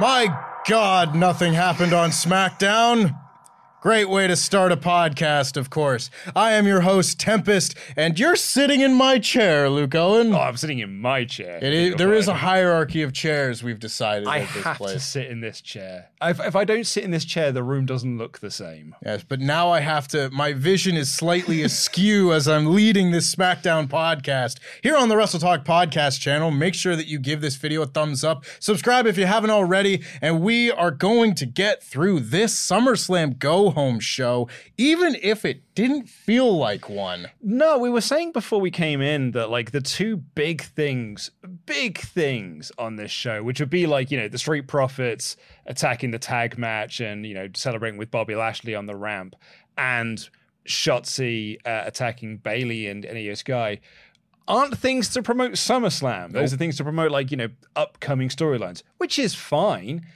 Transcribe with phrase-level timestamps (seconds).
[0.00, 0.34] My
[0.66, 3.19] God, nothing happened on SmackDown.
[3.80, 6.10] Great way to start a podcast, of course.
[6.36, 10.34] I am your host, Tempest, and you're sitting in my chair, Luke Owen.
[10.34, 11.58] Oh, I'm sitting in my chair.
[11.62, 14.92] It is, there is a hierarchy of chairs we've decided I at this have place.
[14.92, 16.10] to sit in this chair.
[16.20, 18.94] If, if I don't sit in this chair, the room doesn't look the same.
[19.02, 20.28] Yes, but now I have to.
[20.28, 25.40] My vision is slightly askew as I'm leading this SmackDown podcast here on the Wrestle
[25.40, 26.50] Talk podcast channel.
[26.50, 30.02] Make sure that you give this video a thumbs up, subscribe if you haven't already,
[30.20, 35.62] and we are going to get through this SummerSlam Go Home show, even if it
[35.74, 37.28] didn't feel like one.
[37.42, 41.30] No, we were saying before we came in that like the two big things,
[41.66, 45.36] big things on this show, which would be like, you know, the Street Profits
[45.66, 49.36] attacking the tag match and, you know, celebrating with Bobby Lashley on the ramp
[49.76, 50.28] and
[50.66, 53.80] Shotzi uh, attacking Bayley and IYO Sky
[54.46, 56.32] aren't things to promote SummerSlam.
[56.32, 60.06] Those are things to promote like, you know, upcoming storylines, which is fine,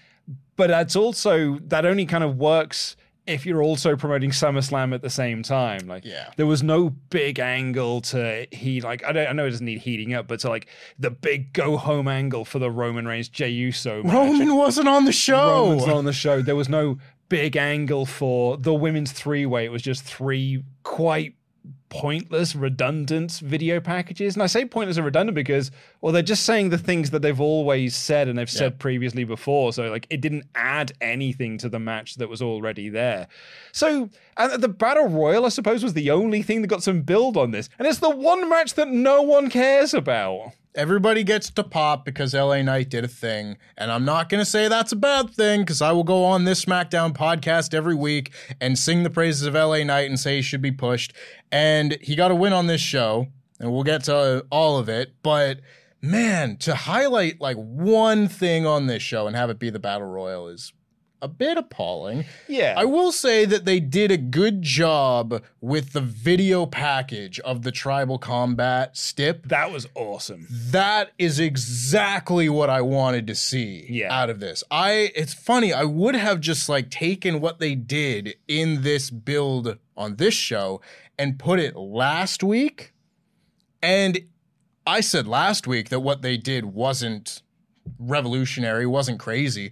[0.56, 5.08] but that's also that only kind of works if you're also promoting SummerSlam at the
[5.10, 5.86] same time.
[5.86, 6.30] Like, Yeah.
[6.36, 9.78] there was no big angle to he like I don't I know it doesn't need
[9.78, 10.66] heating up, but to like
[10.98, 14.12] the big go home angle for the Roman Reigns Jey Uso match.
[14.12, 15.64] Roman wasn't on the show.
[15.68, 16.42] Roman's not on the show.
[16.42, 16.98] There was no
[17.30, 19.64] big angle for the women's three way.
[19.64, 21.34] It was just three quite
[21.94, 24.34] pointless, redundant video packages.
[24.34, 27.40] And I say pointless and redundant because, well, they're just saying the things that they've
[27.40, 29.72] always said and they've said previously before.
[29.72, 33.28] So, like, it didn't add anything to the match that was already there.
[33.70, 37.36] So, and the Battle Royal, I suppose, was the only thing that got some build
[37.36, 37.68] on this.
[37.78, 40.52] And it's the one match that no one cares about.
[40.76, 43.58] Everybody gets to pop because LA Knight did a thing.
[43.78, 46.44] And I'm not going to say that's a bad thing because I will go on
[46.44, 50.42] this SmackDown podcast every week and sing the praises of LA Knight and say he
[50.42, 51.12] should be pushed.
[51.52, 53.28] And he got a win on this show.
[53.60, 55.14] And we'll get to all of it.
[55.22, 55.60] But
[56.02, 60.08] man, to highlight like one thing on this show and have it be the Battle
[60.08, 60.72] Royal is
[61.24, 62.26] a bit appalling.
[62.48, 62.74] Yeah.
[62.76, 67.72] I will say that they did a good job with the video package of the
[67.72, 69.48] tribal combat stip.
[69.48, 70.46] that was awesome.
[70.50, 74.12] That is exactly what I wanted to see Yeah.
[74.14, 74.62] out of this.
[74.70, 79.78] I it's funny, I would have just like taken what they did in this build
[79.96, 80.82] on this show
[81.18, 82.92] and put it last week.
[83.82, 84.18] And
[84.86, 87.40] I said last week that what they did wasn't
[87.98, 89.70] revolutionary, wasn't crazy.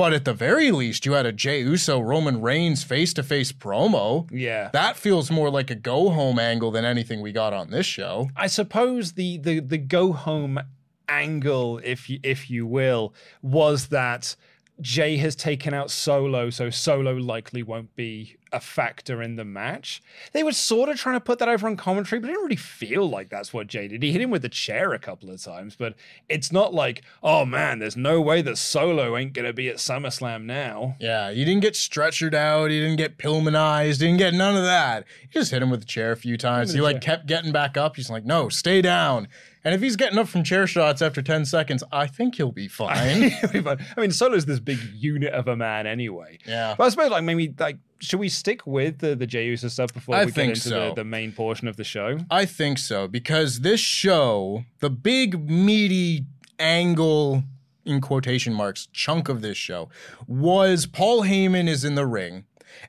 [0.00, 3.52] But at the very least, you had a Jey Uso Roman Reigns face to face
[3.52, 4.26] promo.
[4.32, 4.70] Yeah.
[4.72, 8.30] That feels more like a go home angle than anything we got on this show.
[8.34, 10.58] I suppose the the the go home
[11.06, 13.12] angle, if you, if you will,
[13.42, 14.36] was that
[14.80, 20.02] Jay has taken out Solo, so Solo likely won't be a factor in the match.
[20.32, 22.56] They were sort of trying to put that over on commentary, but it didn't really
[22.56, 24.02] feel like that's what Jay did.
[24.02, 25.94] He hit him with the chair a couple of times, but
[26.28, 30.44] it's not like, oh man, there's no way that Solo ain't gonna be at SummerSlam
[30.44, 30.96] now.
[30.98, 32.70] Yeah, he didn't get stretchered out.
[32.70, 33.98] He didn't get Pillmanized.
[33.98, 35.04] Didn't get none of that.
[35.28, 36.72] He just hit him with the chair a few times.
[36.72, 37.16] He like chair.
[37.16, 37.96] kept getting back up.
[37.96, 39.28] He's like, no, stay down.
[39.64, 42.68] And if he's getting up from chair shots after 10 seconds, I think he'll be
[42.68, 43.30] fine.
[43.54, 46.38] I mean, Solo's this big unit of a man anyway.
[46.46, 46.74] Yeah.
[46.76, 49.92] But I suppose like maybe like should we stick with the the Jey Uso stuff
[49.92, 50.88] before I we get into so.
[50.88, 52.18] the, the main portion of the show?
[52.30, 56.24] I think so because this show, the big meaty
[56.58, 57.44] angle
[57.84, 59.88] in quotation marks chunk of this show
[60.26, 62.44] was Paul Heyman is in the ring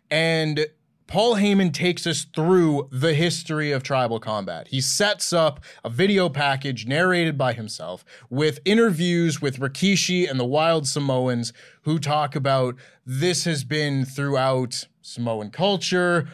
[0.10, 0.68] and
[1.12, 4.70] Paul Heyman takes us through the history of tribal combat.
[4.70, 10.46] He sets up a video package narrated by himself with interviews with Rikishi and the
[10.46, 16.30] Wild Samoans who talk about this has been throughout Samoan culture.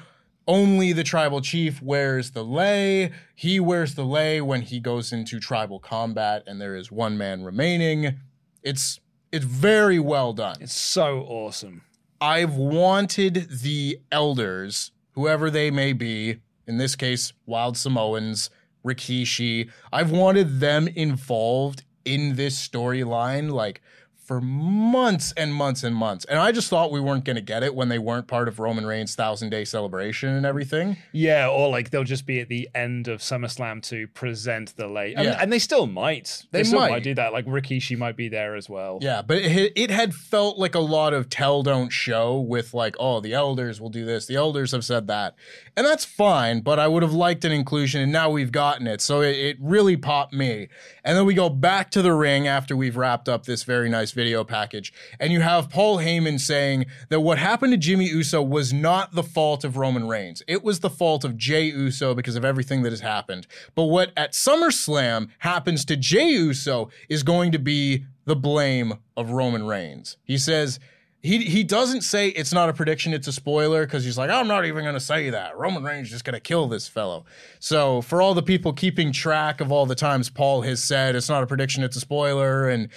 [0.47, 3.11] Only the tribal chief wears the lei.
[3.33, 7.43] He wears the lei when he goes into tribal combat and there is one man
[7.43, 8.19] remaining.
[8.61, 8.99] It's
[9.31, 10.57] it's very well done.
[10.61, 11.81] It's so awesome.
[12.19, 18.49] I've wanted the elders, whoever they may be, in this case, Wild Samoans,
[18.83, 23.81] Rikishi, I've wanted them involved in this storyline like
[24.27, 26.25] for months and months and months.
[26.25, 28.59] And I just thought we weren't going to get it when they weren't part of
[28.59, 30.97] Roman Reigns' thousand day celebration and everything.
[31.13, 35.15] Yeah, or like they'll just be at the end of SummerSlam to present the late,
[35.15, 35.37] and, Yeah.
[35.41, 36.43] and they still might.
[36.51, 36.89] They, They still might.
[36.91, 37.03] might.
[37.03, 37.31] do that.
[37.31, 38.99] Like Rikishi might be there as well.
[39.01, 42.97] Yeah, but it, it had felt like a lot of tell don't show with like,
[42.99, 44.25] oh, the elders will do this.
[44.25, 45.35] The elders have said that.
[45.77, 48.99] And that's fine, but I would have liked an inclusion and now we've gotten it.
[48.99, 50.67] So it, it really popped me.
[51.05, 54.11] And then we go back to the ring after we've wrapped up this very nice
[54.17, 54.91] video package.
[55.19, 59.23] And you have Paul Heyman saying that what happened to Jimmy Uso was not the
[59.23, 60.41] fault of Roman Reigns.
[60.47, 63.45] It was the fault of Jey Uso because of everything that has happened.
[63.75, 69.29] But what at SummerSlam happens to Jey Uso is going to be the blame of
[69.29, 70.17] Roman Reigns.
[70.23, 70.79] He says
[71.23, 74.47] he he doesn't say it's not a prediction, it's a spoiler because he's like, I'm
[74.47, 75.57] not even going to say that.
[75.57, 77.25] Roman Reigns is just going to kill this fellow.
[77.59, 81.27] So for all the people keeping track of all the times Paul has said it's
[81.27, 82.89] not a prediction, it's a spoiler, and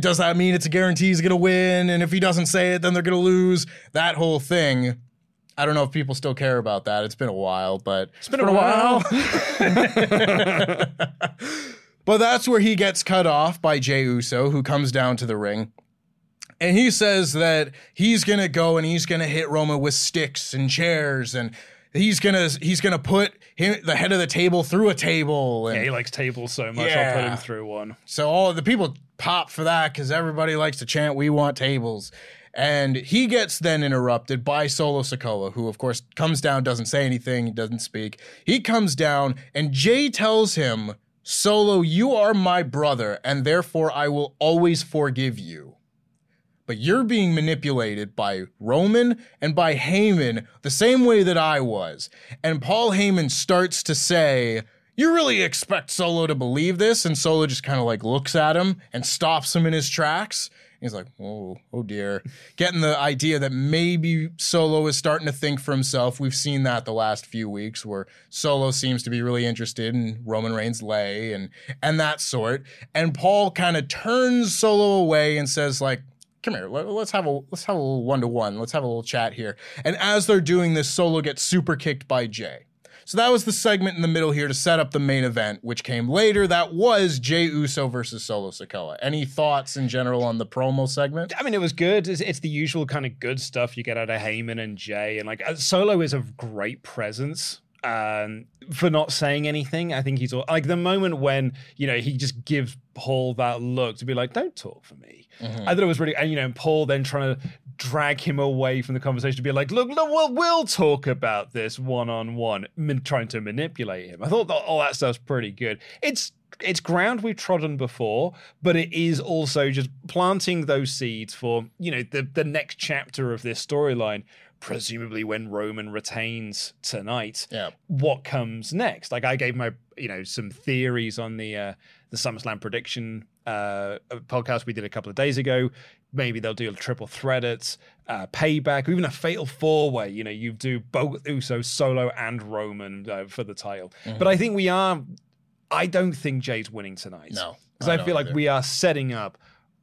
[0.00, 1.88] does that mean it's a guarantee he's going to win?
[1.88, 3.66] And if he doesn't say it, then they're going to lose.
[3.92, 5.00] That whole thing.
[5.56, 7.04] I don't know if people still care about that.
[7.04, 9.02] It's been a while, but it's been a while.
[12.04, 15.36] but that's where he gets cut off by Jey Uso, who comes down to the
[15.36, 15.72] ring.
[16.62, 20.70] And he says that he's gonna go and he's gonna hit Roma with sticks and
[20.70, 21.50] chairs and
[21.92, 25.76] he's gonna he's gonna put him the head of the table through a table and
[25.76, 26.90] Yeah, he likes tables so much.
[26.92, 27.96] I'll put him through one.
[28.04, 32.12] so all the people pop for that because everybody likes to chant, "We want tables."
[32.54, 37.06] And he gets then interrupted by Solo Sikoa, who of course comes down, doesn't say
[37.06, 38.20] anything, he doesn't speak.
[38.44, 44.06] He comes down, and Jay tells him, "Solo, you are my brother, and therefore I
[44.08, 45.76] will always forgive you."
[46.72, 52.08] But you're being manipulated by Roman and by Heyman the same way that I was.
[52.42, 54.62] And Paul Heyman starts to say,
[54.96, 57.04] You really expect Solo to believe this?
[57.04, 60.48] And Solo just kind of like looks at him and stops him in his tracks.
[60.80, 62.22] He's like, Oh, oh dear.
[62.56, 66.18] Getting the idea that maybe Solo is starting to think for himself.
[66.18, 70.22] We've seen that the last few weeks where Solo seems to be really interested in
[70.24, 71.50] Roman Reigns' lei and
[71.82, 72.64] and that sort.
[72.94, 76.00] And Paul kind of turns Solo away and says, like,
[76.42, 76.68] come here.
[76.68, 78.58] Let, us have a let's have a little one-to-one.
[78.58, 79.56] Let's have a little chat here.
[79.84, 82.66] And as they're doing this solo gets super kicked by jay.
[83.04, 85.58] So that was the segment in the middle here to set up the main event
[85.62, 86.46] which came later.
[86.46, 91.32] That was jey uso versus solo sikoa any thoughts in general on the promo segment?
[91.38, 92.06] I mean, it was good.
[92.06, 95.18] It's, it's the usual kind of good stuff you get out of Heyman and Jay,
[95.18, 97.61] and like uh, Solo is a great presence.
[97.84, 101.98] Um, for not saying anything, I think he's all, like the moment when you know
[101.98, 105.62] he just gives Paul that look to be like, "Don't talk for me." Mm-hmm.
[105.68, 107.40] I thought it was really, and you know, and Paul then trying to
[107.76, 111.52] drag him away from the conversation to be like, "Look, look we'll, we'll talk about
[111.52, 112.66] this one on one,"
[113.04, 114.22] trying to manipulate him.
[114.22, 115.80] I thought that, all that stuff's pretty good.
[116.02, 121.66] It's it's ground we've trodden before, but it is also just planting those seeds for
[121.78, 124.24] you know the the next chapter of this storyline.
[124.62, 127.70] Presumably, when Roman retains tonight, Yeah.
[127.88, 129.10] what comes next?
[129.10, 131.74] Like I gave my you know some theories on the uh,
[132.10, 135.70] the SummerSlam prediction uh, podcast we did a couple of days ago.
[136.12, 137.76] Maybe they'll do a triple threat it,
[138.06, 140.10] uh, payback, or even a fatal four way.
[140.10, 143.92] You know, you do both Uso, Solo, and Roman uh, for the title.
[144.18, 145.02] But I think we are.
[145.72, 147.32] I don't think Jay's winning tonight.
[147.32, 149.38] No, because I I, feel like we are setting up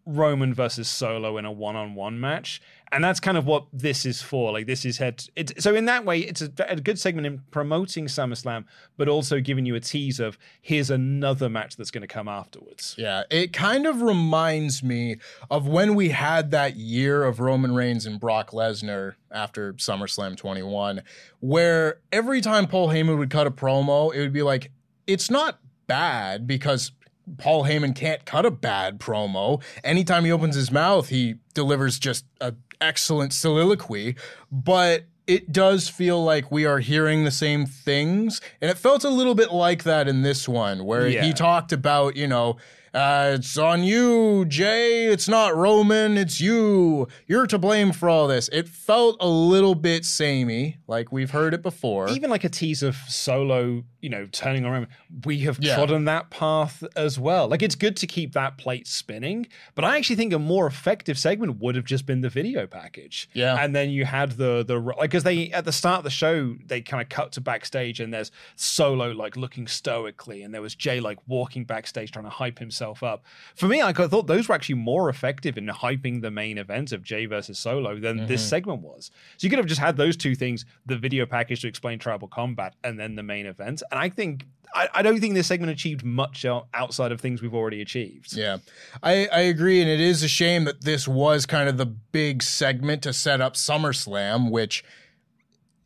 [0.05, 4.51] Roman versus Solo in a one-on-one match, and that's kind of what this is for.
[4.51, 5.23] Like this is head.
[5.35, 8.65] It, so in that way, it's a, a good segment in promoting SummerSlam,
[8.97, 12.95] but also giving you a tease of here's another match that's going to come afterwards.
[12.97, 15.17] Yeah, it kind of reminds me
[15.49, 21.03] of when we had that year of Roman Reigns and Brock Lesnar after SummerSlam 21,
[21.39, 24.71] where every time Paul Heyman would cut a promo, it would be like,
[25.05, 26.91] it's not bad because
[27.37, 29.61] Paul Heyman can't cut a bad promo.
[29.83, 34.15] Anytime he opens his mouth, he delivers just an excellent soliloquy,
[34.51, 38.41] but it does feel like we are hearing the same things.
[38.61, 41.23] And it felt a little bit like that in this one, where Yeah.
[41.23, 42.57] he talked about, you know,
[42.93, 45.05] uh, it's on you, Jay.
[45.05, 46.17] It's not Roman.
[46.17, 47.07] It's you.
[47.27, 48.49] You're to blame for all this.
[48.51, 52.09] It felt a little bit samey, like we've heard it before.
[52.09, 54.87] even like a tease of solo, you know, turning around.
[55.25, 55.75] We have Yeah.
[55.75, 57.47] trodden that path as well.
[57.47, 61.17] Like it's good to keep that plate spinning, but I actually think a more effective
[61.17, 63.29] segment would have just been the video package.
[63.33, 63.55] Yeah.
[63.63, 66.55] and then you had the the like because they at the start of the show
[66.65, 70.75] they kind of cut to backstage and there's Solo like looking stoically and there was
[70.75, 73.23] Jay like walking backstage trying to hype himself up.
[73.55, 77.03] For me, I thought those were actually more effective in hyping the main event of
[77.03, 79.11] Jay versus Solo than this segment was.
[79.37, 82.27] So you could have just had those two things: the video package to explain tribal
[82.27, 83.83] combat, and then the main event.
[83.91, 87.55] And I think I, I don't think this segment achieved much outside of things we've
[87.55, 88.33] already achieved.
[88.35, 88.57] Yeah,
[89.01, 89.81] I, I agree.
[89.81, 93.41] And it is a shame that this was kind of the big segment to set
[93.41, 94.83] up SummerSlam, which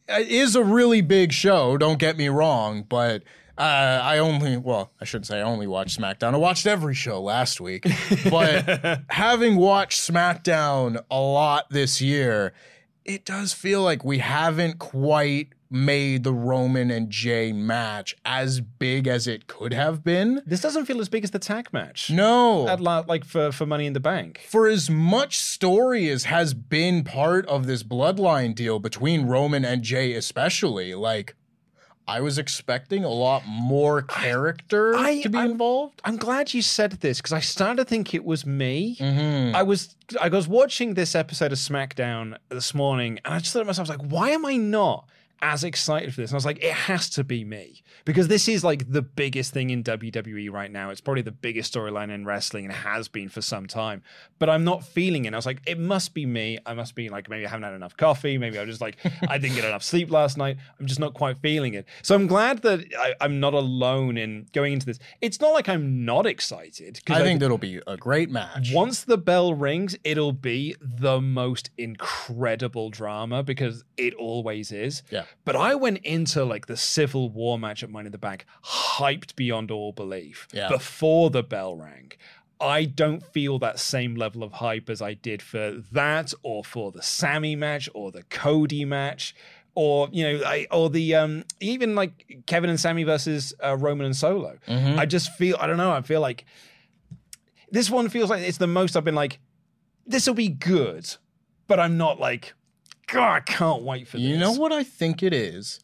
[0.09, 1.77] uh, is a really big show.
[1.77, 3.23] Don't get me wrong, but.
[3.57, 6.33] Uh, I only, well, I shouldn't say I only watched SmackDown.
[6.33, 7.85] I watched every show last week,
[8.29, 12.53] but having watched SmackDown a lot this year,
[13.05, 19.07] it does feel like we haven't quite made the Roman and Jay match as big
[19.07, 20.41] as it could have been.
[20.45, 22.11] This doesn't feel as big as the tag match.
[22.11, 24.45] No, At la- like for for Money in the Bank.
[24.47, 29.81] for as much story as has been part of this bloodline deal between Roman and
[29.81, 31.35] Jay, especially, like
[32.07, 36.01] I was expecting a lot more character I- to be I'm- involved.
[36.03, 38.97] I'm glad you said this because I started to think it was me.
[38.99, 39.55] Mm-hmm.
[39.55, 43.59] I was I was watching this episode of SmackDown this morning, and I just thought
[43.59, 45.07] to myself, I was like, why am I not
[45.41, 46.31] as excited for this?
[46.31, 49.51] And I was like, it has to be me because this is like the biggest
[49.53, 50.89] thing in WWE right now.
[50.89, 54.03] It's probably the biggest storyline in wrestling and has been for some time.
[54.39, 55.33] But I'm not feeling it.
[55.33, 56.59] I was like, it must be me.
[56.65, 58.37] I must be like maybe I haven't had enough coffee.
[58.37, 58.97] Maybe I was just like
[59.29, 60.57] I didn't get enough sleep last night.
[60.79, 61.85] I'm just not quite feeling it.
[62.03, 64.99] So I'm glad that I, I'm not alone in going into this.
[65.21, 66.99] It's not like I'm not excited.
[67.05, 68.71] 'cause I think that'll be a great match.
[68.73, 75.03] once the bell rings, it'll be the most incredible drama because it always is.
[75.09, 75.22] Yeah.
[75.45, 79.35] But I went into like the Civil War match at Money in the Bank hyped
[79.35, 80.69] beyond all belief Yeah.
[80.69, 82.11] before the bell rang.
[82.59, 86.91] I don't feel that same level of hype as I did for that or for
[86.91, 89.35] the Sami match or the Cody match
[89.75, 94.05] or you know I, or the um even like Kevin and Sami versus uh, Roman
[94.05, 94.59] and Solo.
[94.67, 94.99] Mm-hmm.
[94.99, 96.45] I just feel I don't know, I feel like
[97.71, 99.39] this one feels like it's the most I've been like
[100.05, 101.09] this will be good,
[101.67, 102.53] but I'm not like
[103.13, 104.25] God, I can't wait for this.
[104.25, 105.79] You know what I think it is?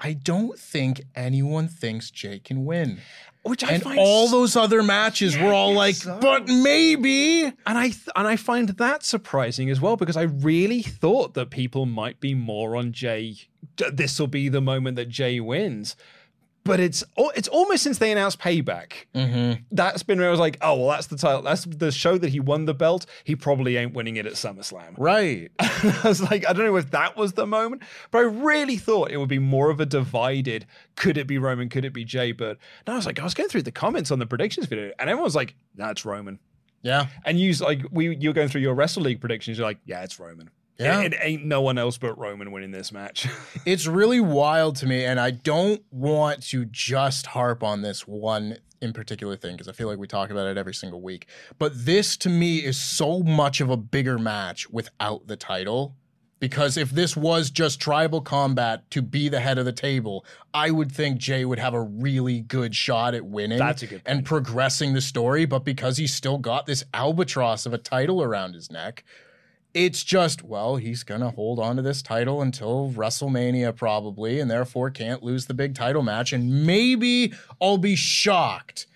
[0.00, 2.98] I don't think anyone thinks Jay can win.
[3.44, 6.18] Which I and find all those other matches were all like, so.
[6.18, 7.44] but maybe.
[7.44, 11.50] and I th- and I find that surprising as well because I really thought that
[11.50, 13.36] people might be more on Jay.
[13.92, 15.94] This will be the moment that Jay wins,
[16.64, 17.04] but it's
[17.36, 19.06] it's almost since they announced Payback.
[19.14, 19.62] Mm-hmm.
[19.70, 21.42] That's been where I was like, oh well, that's the title.
[21.42, 23.06] That's the show that he won the belt.
[23.24, 24.94] He probably ain't winning it at SummerSlam.
[24.96, 25.50] Right.
[25.58, 29.10] I was like, I don't know if that was the moment, but I really thought
[29.10, 30.66] it would be more of a divided.
[30.96, 31.68] Could it be Roman?
[31.68, 32.32] Could it be Jay?
[32.32, 34.90] But no, I was like, I was going through the comments on the predictions video,
[34.98, 36.38] and everyone's like, "That's Roman."
[36.82, 37.06] Yeah.
[37.24, 39.58] And you like we you're going through your Wrestle League predictions.
[39.58, 41.02] You're like, "Yeah, it's Roman." Yeah.
[41.02, 43.28] It, it ain't no one else but Roman winning this match.
[43.66, 48.58] It's really wild to me, and I don't want to just harp on this one
[48.82, 51.28] in particular thing because I feel like we talk about it every single week.
[51.58, 55.96] But this to me is so much of a bigger match without the title.
[56.40, 60.70] Because if this was just tribal combat to be the head of the table, I
[60.70, 64.26] would think Jay would have a really good shot at winning That's a good and
[64.26, 65.46] progressing the story.
[65.46, 69.04] But because he's still got this albatross of a title around his neck,
[69.74, 74.50] it's just, well, he's going to hold on to this title until WrestleMania, probably, and
[74.50, 76.32] therefore can't lose the big title match.
[76.32, 78.86] And maybe I'll be shocked.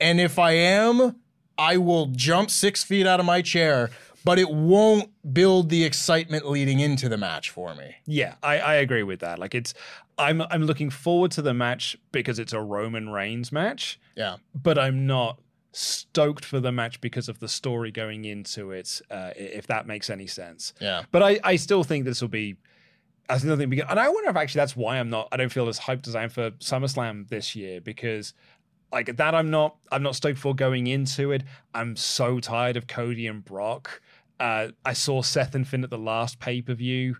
[0.00, 1.16] And if I am,
[1.58, 3.90] I will jump six feet out of my chair,
[4.24, 7.96] but it won't build the excitement leading into the match for me.
[8.06, 9.40] yeah, I, I agree with that.
[9.40, 9.74] Like it's,
[10.18, 14.00] I'm I'm looking forward to the match because it's a Roman Reigns match.
[14.16, 14.36] Yeah.
[14.54, 15.38] but I'm not
[15.72, 19.00] stoked for the match because of the story going into it.
[19.10, 20.72] Uh, if that makes any sense.
[20.80, 21.02] Yeah.
[21.10, 22.56] But I, I still think this will be.
[23.30, 25.28] I think, we- and I wonder if actually that's why I'm not.
[25.30, 28.32] I don't feel as hyped as I am for SummerSlam this year because,
[28.90, 29.76] like that, I'm not.
[29.92, 31.42] I'm not stoked for going into it.
[31.74, 34.00] I'm so tired of Cody and Brock.
[34.40, 37.16] Uh, I saw Seth and Finn at the last pay per view.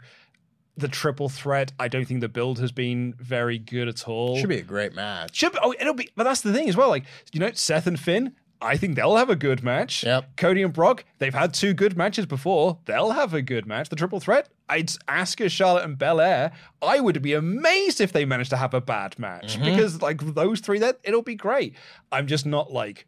[0.79, 1.73] The triple threat.
[1.79, 4.39] I don't think the build has been very good at all.
[4.39, 5.37] Should be a great match.
[5.37, 6.89] Should be, oh, it'll be, but that's the thing as well.
[6.89, 10.03] Like, you know, Seth and Finn, I think they'll have a good match.
[10.05, 10.37] Yep.
[10.37, 12.79] Cody and Brock, they've had two good matches before.
[12.87, 13.89] They'll have a good match.
[13.89, 16.53] The triple threat, I'd Asuka, Charlotte, and Belair.
[16.83, 19.65] I would be amazed if they managed to have a bad match Mm-hmm.
[19.65, 21.75] because, like, those three, that it'll be great.
[22.13, 23.07] I'm just not like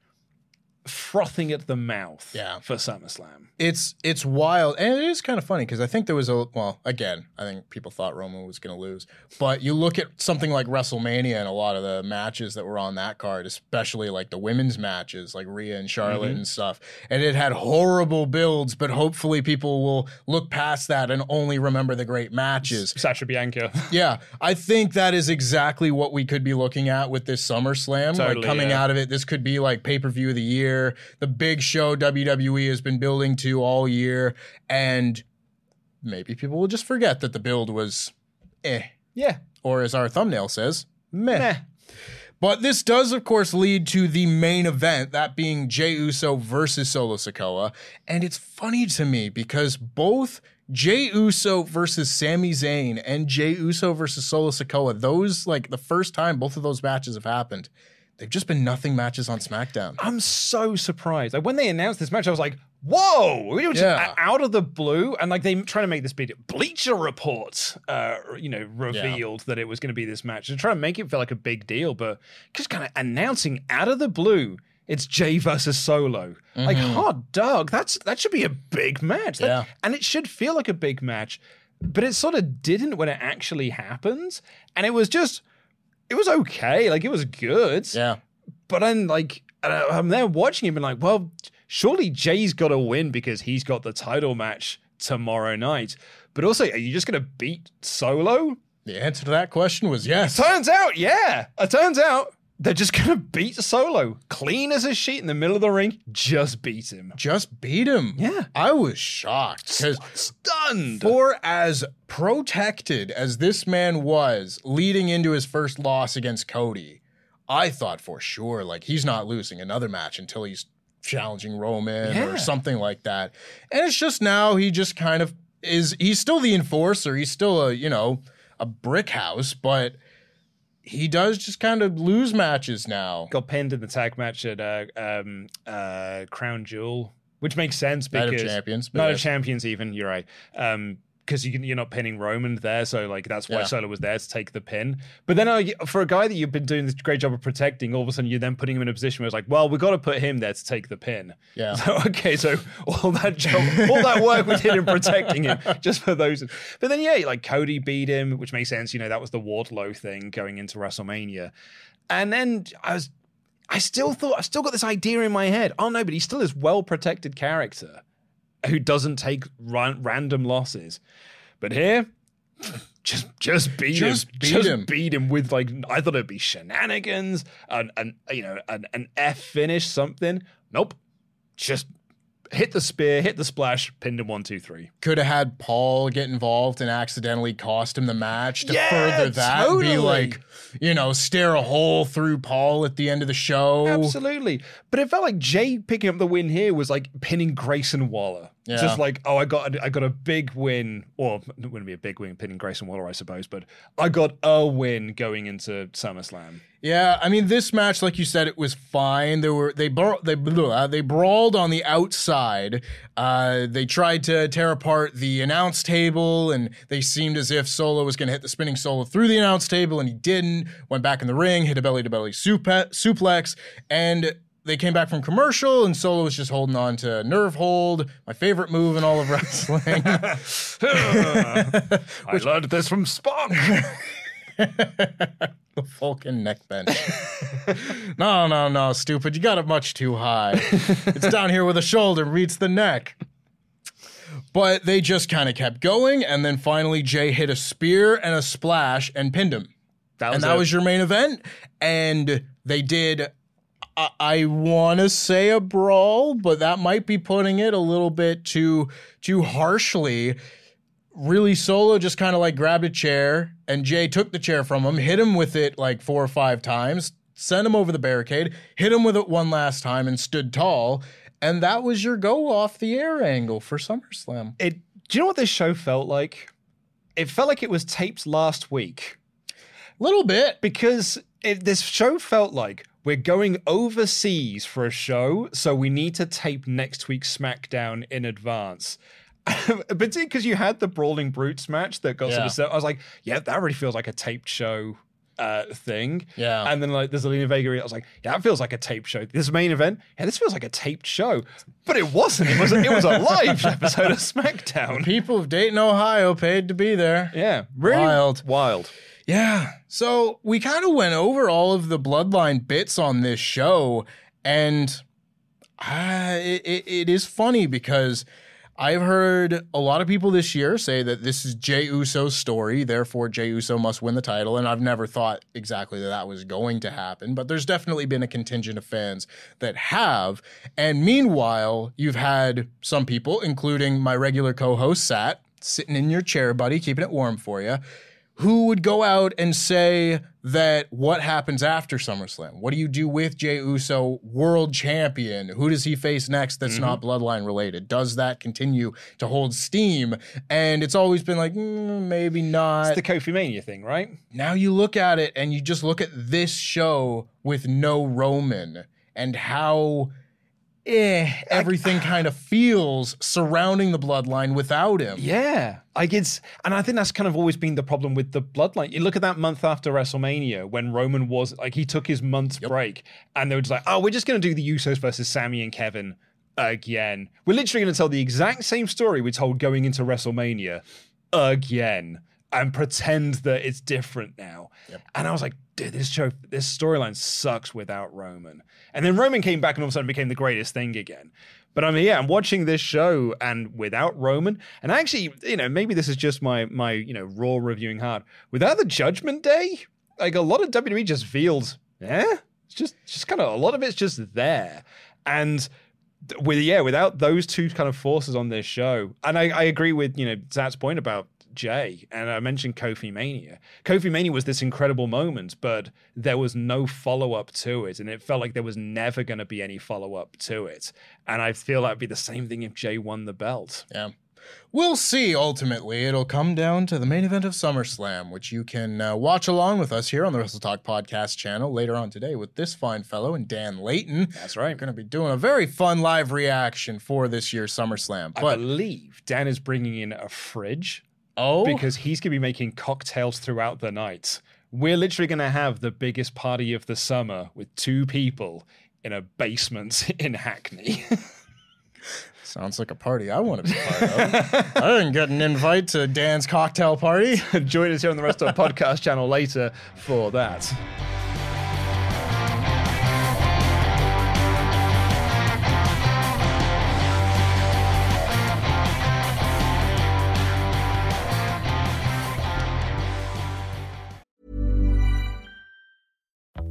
[0.90, 2.58] frothing at the mouth Yeah.
[2.60, 3.46] for SummerSlam.
[3.58, 6.46] it's it's wild and it is kind of funny because I think there was a
[6.54, 9.06] well again I think people thought Roman was going to lose
[9.38, 12.78] but you look at something like WrestleMania and a lot of the matches that were
[12.78, 16.36] on that card especially like the women's matches like Rhea and Charlotte mm-hmm.
[16.38, 21.22] and stuff and it had horrible builds but hopefully people will look past that and
[21.28, 23.70] only remember the great matches Sasha Bianca.
[23.90, 28.16] yeah, I think that is exactly what we could be looking at with this SummerSlam.
[28.18, 28.82] like Totally, coming yeah.
[28.82, 30.79] out of it, this could be like pay per view of the year,
[31.18, 34.34] the big show WWE has been building to all year,
[34.68, 35.22] and
[36.02, 38.12] maybe people will just forget that the build was
[38.64, 38.82] eh,
[39.14, 39.38] yeah.
[39.62, 41.38] or as our thumbnail says, meh.
[41.38, 41.56] Meh.
[42.40, 46.90] But this does, of course, lead to the main event, that being Jey Uso versus
[46.90, 47.72] Solo Sikoa.
[48.08, 50.40] And it's funny to me because both
[50.72, 56.14] Jey Uso versus Sami Zayn and Jey Uso versus Solo Sikoa, those, like, the first
[56.14, 57.68] time both of those matches have happened,
[58.20, 59.96] they've just been nothing matches on SmackDown.
[59.98, 61.34] I'm so surprised.
[61.34, 64.14] Like when they announced this match, I was like, "Whoa!" It was just Yeah.
[64.16, 68.16] out of the blue, and like they trying to make this big Bleacher Report, uh,
[68.38, 70.48] you know, revealed that it was going to be this match.
[70.48, 72.20] They're trying to make it feel like a big deal, but
[72.54, 74.58] just kind of announcing out of the blue.
[74.86, 76.34] It's Jay versus Solo.
[76.56, 77.70] Like hot dog.
[77.70, 79.38] That's that should be a big match.
[79.38, 79.64] That- Yeah.
[79.84, 81.40] and it should feel like a big match,
[81.80, 84.42] but it sort of didn't when it actually happens.
[84.74, 85.42] And it was just,
[86.10, 86.90] it was okay.
[86.90, 87.92] Like it was good.
[87.94, 88.16] Yeah.
[88.68, 91.30] But I'm like, I'm there watching him and like, well,
[91.66, 95.96] surely Jay's got to win because he's got the title match tomorrow night.
[96.34, 98.56] But also, are you just going to beat Solo?
[98.84, 100.36] The answer to that question was yes.
[100.36, 101.46] Turns out, yeah.
[101.58, 104.18] It turns out they're just going to beat Solo.
[104.28, 105.98] Clean as a sheet in the middle of the ring.
[106.12, 107.12] Just beat him.
[107.16, 108.14] Just beat him.
[108.18, 108.44] Yeah.
[108.54, 111.00] I was shocked because Stunned.
[111.00, 117.00] For as protected as this man was leading into his first loss against Cody,
[117.48, 120.66] I thought for sure like he's not losing another match until he's
[121.02, 122.26] challenging Roman Yeah.
[122.26, 123.34] or something like that.
[123.72, 127.68] And it's just now he just kind of is he's still the enforcer, he's still
[127.68, 128.22] a, you know,
[128.60, 129.96] a brick house, but
[130.82, 133.28] he does just kind of lose matches now.
[133.30, 138.10] got pinned in the tag match at uh, um, uh, Crown Jewel, which makes sense
[138.12, 139.18] Night of because Champions, not Night of.
[139.18, 139.66] Champions.
[139.66, 140.26] Even you're right,
[141.30, 143.64] because you can, you're not pinning Roman there, so like that's why Yeah.
[143.64, 144.96] Solo was there to take the pin.
[145.26, 147.94] But then uh, for a guy that you've been doing this great job of protecting,
[147.94, 149.68] all of a sudden you're then putting him in a position where it's like, well,
[149.68, 151.34] we've got to put him there to take the pin.
[151.54, 151.76] Yeah.
[151.80, 156.02] So okay, so all that job, all that work we did in protecting him, just
[156.02, 156.42] for those.
[156.80, 158.92] But then yeah, like Cody beat him, which makes sense.
[158.92, 161.52] You know that was the Wardlow thing going into WrestleMania,
[162.10, 163.10] and then I was,
[163.68, 165.72] I still thought I still got this idea in my head.
[165.78, 168.02] Oh no, but he's still this well protected character
[168.66, 171.00] who doesn't take ran- random losses.
[171.60, 172.06] But here.
[173.02, 174.32] Just, just beat Just him.
[174.40, 174.84] beat just him.
[174.84, 179.08] beat him with like I thought it'd be shenanigans, an, an you know an, an
[179.16, 180.42] F finish, something.
[180.70, 180.92] Nope,
[181.56, 181.86] just
[182.52, 184.90] hit the spear, hit the splash, pinned him one, two, three.
[185.00, 189.30] could have had Paul get involved and accidentally cost him the match to Yeah, further
[189.30, 190.40] that and be like,
[190.80, 193.86] you know, stare a hole through Paul at the end of the show.
[193.86, 198.10] Absolutely, but it felt like Jay picking up the win here was like pinning Grayson
[198.10, 198.50] Waller.
[198.66, 198.76] Yeah.
[198.76, 201.92] Just like, oh, I got, a, I got a big win, or it wouldn't be
[201.94, 203.64] a big win pinning Grayson Waller, I suppose, but
[203.98, 206.60] I got a win going into SummerSlam.
[206.82, 209.42] Yeah, I mean, this match, like you said, it was fine.
[209.42, 212.82] There were they bra- they blah, they brawled on the outside.
[213.18, 218.02] Uh, they tried to tear apart the announce table, and they seemed as if Solo
[218.04, 220.68] was going to hit the spinning solo through the announce table, and he didn't.
[220.88, 223.56] Went back in the ring, hit a belly to belly suplex,
[223.90, 224.34] and
[224.70, 228.32] they came back from commercial, and Solo was just holding on to nerve hold, my
[228.32, 229.82] favorite move in all of wrestling.
[232.28, 233.48] I learned this from Spock.
[234.56, 236.96] the Vulcan neck bench.
[238.18, 239.34] no, no, no, stupid.
[239.34, 240.52] You got it much too high.
[240.54, 243.16] it's down here where the shoulder meets the neck.
[244.52, 248.36] But they just kind of kept going, and then finally Jay hit a spear and
[248.36, 249.66] a splash and pinned him.
[250.18, 250.58] That and that it.
[250.58, 251.44] was your main event.
[251.80, 253.32] And they did,
[253.96, 258.10] I, I want to say a brawl, but that might be putting it a little
[258.10, 258.88] bit too
[259.20, 260.36] too harshly.
[261.14, 264.84] Really, Solo just kind of like grabbed a chair, and Jay took the chair from
[264.84, 268.54] him, hit him with it like four or five times, sent him over the barricade,
[268.76, 271.02] hit him with it one last time, and stood tall.
[271.42, 274.54] And that was your go off the air angle for SummerSlam.
[274.58, 274.78] it.
[275.08, 276.48] Do you know what this show felt like?
[277.16, 279.18] It felt like it was taped last week.
[279.52, 280.60] A little bit.
[280.60, 286.14] because it, this show felt like we're going overseas for a show, so we need
[286.16, 288.98] to tape next week's SmackDown in advance.
[289.88, 292.46] but because you had the Brawling Brutes match that got Yeah.
[292.48, 294.96] sort of, I was like, yeah, that really feels like a taped show
[295.38, 296.26] uh, thing.
[296.36, 296.70] Yeah.
[296.70, 297.80] And then like there's Zelina Vega.
[297.80, 299.24] I was like, yeah, that feels like a taped show.
[299.24, 301.42] This main event, yeah, this feels like a taped show.
[301.86, 302.50] But it wasn't.
[302.50, 305.02] It was it was a live episode of SmackDown.
[305.02, 307.32] People of Dayton, Ohio paid to be there.
[307.34, 308.42] Yeah, really Wild.
[308.46, 308.90] wild.
[309.30, 309.74] Yeah.
[309.86, 314.04] So we kind of went over all of the bloodline bits on this show,
[314.44, 315.00] and
[315.78, 318.24] uh, it, it, it is funny because
[318.76, 322.82] I've heard a lot of people this year say that this is Jey Uso's story,
[322.82, 326.42] therefore Jey Uso must win the title, and I've never thought exactly that that was
[326.42, 329.28] going to happen, but there's definitely been a contingent of fans
[329.60, 330.42] that have.
[330.76, 336.52] And meanwhile, you've had some people, including my regular co-host Sat, sitting in your chair,
[336.52, 337.78] buddy, keeping it warm for you
[338.40, 342.54] who would go out and say that what happens after SummerSlam?
[342.60, 345.50] What do you do with Jey Uso, world champion?
[345.50, 347.86] Who does he face next that's not bloodline related?
[347.86, 350.16] Does that continue to hold steam?
[350.48, 352.86] And it's always been like, mm, maybe not.
[352.88, 354.10] It's the Kofi Mania thing, right?
[354.32, 358.84] now you look at it and you just look at this show with no Roman
[359.14, 360.10] and how
[360.90, 365.16] eh, everything kind of feels surrounding the bloodline without him.
[365.18, 368.42] Yeah, like it's, and I think that's kind of always been the problem with the
[368.42, 368.92] bloodline.
[368.92, 372.60] You look at that month after WrestleMania when Roman was like he took his month
[372.60, 373.04] break,
[373.36, 375.62] and they were just like, "Oh, we're just going to do the Usos versus Sami
[375.62, 376.16] and Kevin
[376.58, 377.28] again.
[377.46, 380.82] We're literally going to tell the exact same story we told going into WrestleMania
[381.32, 382.20] again."
[382.52, 384.70] And pretend that it's different now.
[385.14, 388.62] And I was like, dude, this show, this storyline sucks without Roman.
[388.92, 391.30] And then Roman came back and all of a sudden became the greatest thing again.
[391.74, 395.68] But I mean, yeah, I'm watching this show and without Roman, and actually, you know,
[395.68, 398.24] maybe this is just my my you know raw reviewing hard.
[398.50, 399.80] Without the Judgment Day,
[400.18, 403.74] like a lot of WWE just feels, yeah, it's just just kind of a lot
[403.74, 404.82] of it's just there,
[405.26, 405.68] and
[406.40, 409.92] with yeah, without those two kind of forces on this show, and I, I agree
[409.92, 413.58] with you know Zat's point about Jay, and I mentioned Kofi Mania.
[413.84, 418.08] Kofi Mania was this incredible moment, but there was no follow up to it, and
[418.08, 420.92] it felt like there was never going to be any follow up to it.
[421.26, 423.84] And I feel that'd be the same thing if Jay won the belt.
[423.92, 424.10] Yeah.
[424.72, 426.04] We'll see ultimately.
[426.04, 429.78] It'll come down to the main event of SummerSlam, which you can uh, watch along
[429.78, 433.02] with us here on the Wrestle Talk podcast channel later on today with this fine
[433.02, 434.28] fellow and Dan Layton.
[434.34, 434.68] That's right.
[434.68, 438.32] We're going to be doing a very fun live reaction for this year's SummerSlam.
[438.36, 441.04] I But believe Dan is bringing in a fridge
[441.40, 444.40] oh, because he's going to be making cocktails throughout the night.
[444.72, 448.66] We're literally going to have the biggest party of the summer with two people
[449.02, 451.04] in a basement in Hackney.
[452.44, 454.76] sounds like a party I want to be part of.
[454.76, 457.36] I didn't get an invite to Dan's cocktail party.
[457.64, 460.72] Join us here on the Rest of Podcast channel later for that.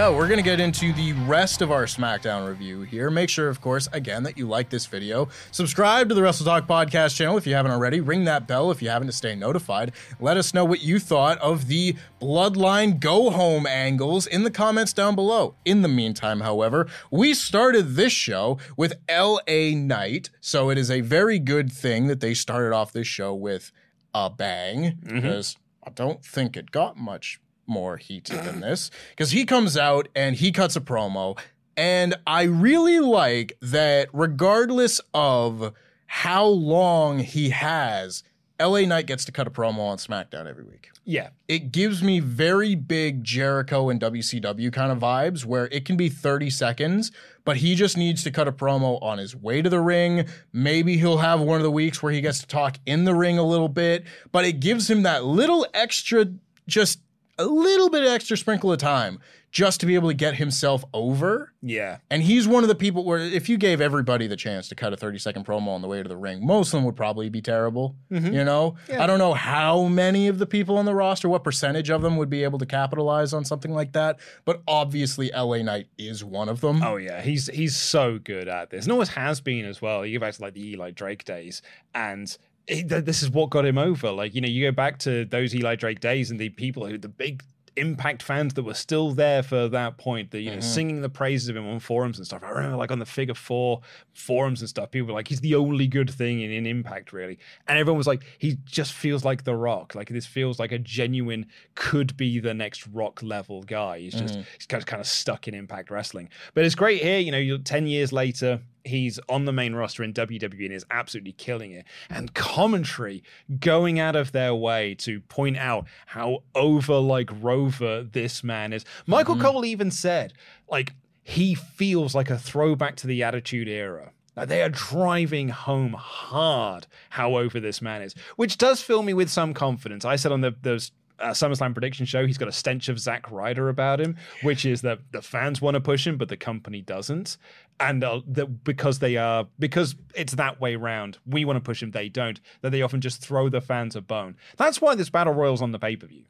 [0.00, 3.10] Yeah, we're going to get into the rest of our SmackDown review here.
[3.10, 5.28] Make sure, of course, again, that you like this video.
[5.50, 8.00] Subscribe to the Wrestle Talk podcast channel if you haven't already.
[8.00, 9.92] Ring that bell if you haven't to stay notified.
[10.18, 14.94] Let us know what you thought of the Bloodline go home angles in the comments
[14.94, 15.54] down below.
[15.66, 21.02] In the meantime, however, we started this show with LA Knight, so it is a
[21.02, 23.70] very good thing that they started off this show with
[24.14, 25.16] a bang mm-hmm.
[25.16, 27.38] because I don't think it got much
[27.70, 31.38] more heated than this because he comes out and he cuts a promo.
[31.76, 35.72] And I really like that, regardless of
[36.06, 38.22] how long he has,
[38.60, 40.90] LA Knight gets to cut a promo on SmackDown every week.
[41.04, 41.30] Yeah.
[41.48, 46.08] It gives me very big Jericho and WCW kind of vibes where it can be
[46.08, 47.10] 30 seconds,
[47.44, 50.28] but he just needs to cut a promo on his way to the ring.
[50.52, 53.38] Maybe he'll have one of the weeks where he gets to talk in the ring
[53.38, 56.26] a little bit, but it gives him that little extra,
[56.68, 57.00] just
[57.40, 61.52] a little bit extra sprinkle of time just to be able to get himself over.
[61.60, 61.98] Yeah.
[62.08, 64.92] And he's one of the people where if you gave everybody the chance to cut
[64.92, 67.28] a 30 second promo on the way to the ring, most of them would probably
[67.28, 67.96] be terrible.
[68.12, 68.32] Mm-hmm.
[68.32, 68.76] You know?
[68.96, 72.16] I don't know how many of the people on the roster, what percentage of them
[72.16, 74.20] would be able to capitalize on something like that.
[74.44, 76.82] But obviously LA Knight is one of them.
[76.82, 80.06] Oh yeah, he's he's so good at this, and always has been as well.
[80.06, 81.62] You go back to like the Eli Drake days,
[81.94, 82.36] and
[82.70, 84.10] this is what got him over.
[84.10, 86.98] Like you know, you go back to those Eli Drake days, and the people who
[86.98, 87.42] the big
[87.76, 90.60] impact fans that were still there for that point the you know mm-hmm.
[90.60, 92.42] singing the praises of him on forums and stuff.
[92.42, 93.80] I remember like on the figure four
[94.12, 97.38] forums and stuff people were like he's the only good thing in, in impact really.
[97.68, 99.94] And everyone was like he just feels like the rock.
[99.94, 104.00] Like this feels like a genuine could be the next rock level guy.
[104.00, 104.42] He's just mm-hmm.
[104.56, 106.28] he's kind of, kind of stuck in impact wrestling.
[106.54, 110.02] But it's great here you know you're 10 years later he's on the main roster
[110.02, 111.84] in WWE and is absolutely killing it.
[112.08, 113.22] And commentary
[113.58, 118.84] going out of their way to point out how over like Rover this man is.
[119.06, 119.44] Michael mm-hmm.
[119.44, 120.32] Cole even said,
[120.68, 124.12] like, he feels like a throwback to the Attitude Era.
[124.36, 129.12] Like they are driving home hard how over this man is, which does fill me
[129.12, 130.04] with some confidence.
[130.04, 133.30] I said on the those uh, SummerSlam prediction show, he's got a stench of Zack
[133.30, 136.80] Ryder about him, which is that the fans want to push him, but the company
[136.80, 137.36] doesn't,
[137.78, 141.82] and uh, that because they are because it's that way round, we want to push
[141.82, 142.40] him, they don't.
[142.62, 144.36] That they often just throw the fans a bone.
[144.56, 146.24] That's why this battle royal's on the pay per view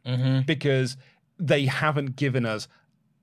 [0.47, 0.97] because
[1.39, 2.69] they haven't given us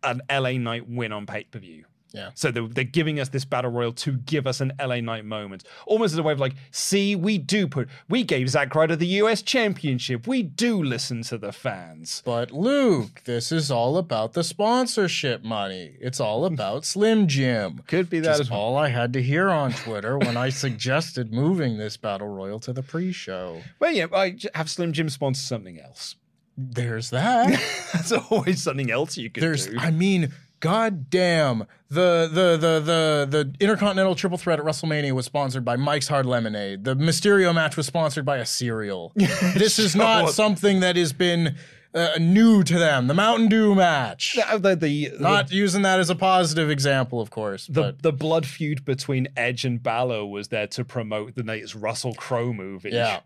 [0.03, 1.85] an LA Knight win on pay per view.
[2.17, 2.31] Yeah.
[2.33, 5.63] So they're, they're giving us this battle royal to give us an LA Knight moment,
[5.85, 9.07] almost as a way of like, see, we do put, we gave Zack Ryder the
[9.21, 10.25] US Championship.
[10.25, 12.23] We do listen to the fans.
[12.25, 15.95] But Luke, this is all about the sponsorship money.
[15.99, 17.83] It's all about Slim Jim.
[17.87, 18.59] Could be that is well.
[18.59, 22.73] all I had to hear on Twitter when I suggested moving this battle royal to
[22.73, 23.61] the pre-show.
[23.79, 26.15] Well, yeah, I have Slim Jim sponsor something else.
[26.57, 27.49] There's that.
[27.93, 29.77] That's always something else you could There's, do.
[29.77, 35.25] I mean, god damn, the the the the the Intercontinental Triple Threat at WrestleMania was
[35.25, 36.83] sponsored by Mike's Hard Lemonade.
[36.83, 39.11] The Mysterio match was sponsored by a cereal.
[39.15, 41.55] this is not something that has been
[41.93, 43.07] uh, new to them.
[43.07, 44.35] The Mountain Dew match.
[44.35, 47.67] the, the, the, Not using that as a positive example, of course.
[47.67, 51.75] the, but the blood feud between Edge and Balor was there to promote the latest
[51.75, 52.91] Russell Crowe movie.
[52.91, 53.21] yeah,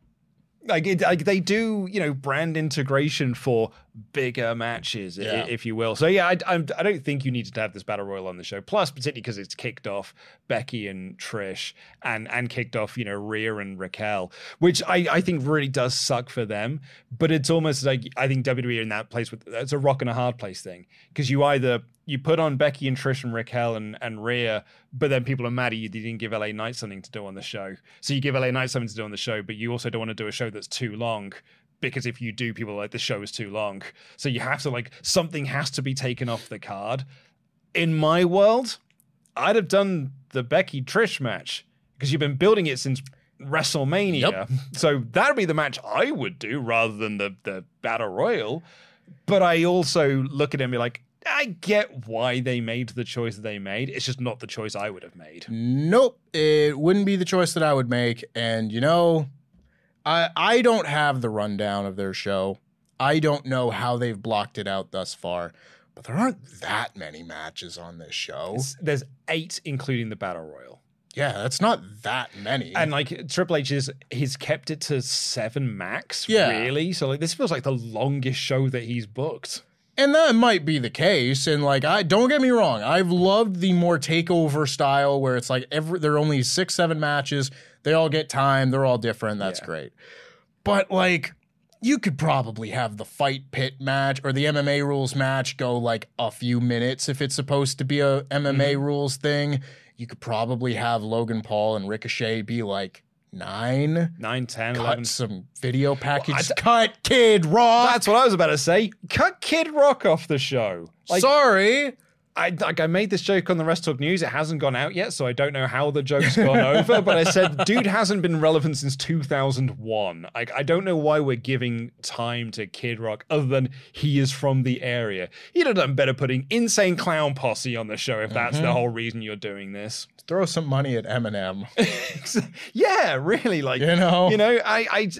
[0.66, 3.72] like, it, like they do, you know, brand integration for
[4.14, 5.46] bigger matches, Yeah.
[5.48, 5.96] if you will.
[5.96, 8.38] So yeah, I, I, I don't think you needed to have this battle royal on
[8.38, 8.62] the show.
[8.62, 10.14] Plus, particularly because it's kicked off
[10.48, 11.74] Becky and Trish,
[12.04, 15.94] and and kicked off, you know, Rhea and Raquel, which I, I think really does
[15.94, 16.82] suck for them.
[17.18, 20.02] But it's almost like I think WWE are in that place with it's a rock
[20.02, 23.34] and a hard place thing because you either you put on Becky and Trish and
[23.34, 25.84] Raquel and, and Rhea, but then people are mad at you.
[25.84, 27.76] You didn't give LA Knight something to do on the show.
[28.02, 30.00] So you give LA Knight something to do on the show, but you also don't
[30.00, 31.34] want to do a show that's too long
[31.82, 33.82] because if you do, people are like the show is too long.
[34.18, 37.06] So you have to like something has to be taken off the card.
[37.74, 38.78] In my world,
[39.36, 41.66] I'd have done the Becky Trish match
[41.98, 43.02] because you've been building it since
[43.42, 44.32] WrestleMania.
[44.32, 44.50] Yep.
[44.74, 48.64] So that'd be the match I would do rather than the the battle royal.
[49.26, 53.04] But I also look at it and be like, I get why they made the
[53.04, 53.90] choice they made.
[53.90, 55.46] It's just not the choice I would have made.
[55.50, 58.24] Nope, it wouldn't be the choice that I would make.
[58.34, 59.28] And you know,
[60.06, 62.58] I I don't have the rundown of their show.
[63.00, 65.54] I don't know how they've blocked it out thus far,
[65.96, 68.50] but there aren't that many matches on this show.
[68.56, 70.82] It's- There's eight, including the battle royal.
[71.16, 72.74] yeah, that's not that many.
[72.76, 76.50] And like Triple H is he's kept it to seven max, Yeah.
[76.50, 76.94] really.
[76.94, 79.64] So like this feels like the longest show that he's booked.
[79.98, 81.48] And that might be the case.
[81.48, 85.50] And like, I don't get me wrong, I've loved the more takeover style where it's
[85.50, 87.52] like every there are only six, seven matches.
[87.84, 88.72] They all get time.
[88.72, 89.40] They're all different.
[89.40, 89.66] That's Yeah.
[89.66, 89.94] great.
[90.64, 91.34] But like,
[91.82, 96.10] you could probably have the fight pit match or the MMA rules match go like
[96.20, 98.82] a few minutes if it's supposed to be a MMA mm-hmm.
[98.82, 99.62] rules thing.
[99.98, 104.14] You could probably have Logan Paul and Ricochet be like nine.
[104.20, 105.06] Nine, 10, Cut 11.
[105.06, 106.36] some video package.
[106.36, 107.92] I d- Cut Kid Rock.
[107.92, 108.92] That's what I was about to say.
[109.10, 110.90] Cut Kid Rock off the show.
[111.10, 111.98] Like Sorry.
[112.36, 114.22] I like I made this joke on the WrestleTalk News.
[114.22, 117.02] It hasn't gone out yet, so I don't know how the joke's gone over.
[117.02, 120.28] But I said, dude hasn't been relevant since 2001.
[120.34, 124.32] Like I don't know why we're giving time to Kid Rock other than he is
[124.32, 125.30] from the area.
[125.54, 128.66] You'd have done better putting Insane Clown Posse on the show if that's Mm-hmm.
[128.66, 130.08] the whole reason you're doing this.
[130.28, 131.66] Throw some money at Eminem.
[132.74, 133.62] yeah, really.
[133.62, 134.30] Like You know?
[134.30, 135.12] you know, I, I,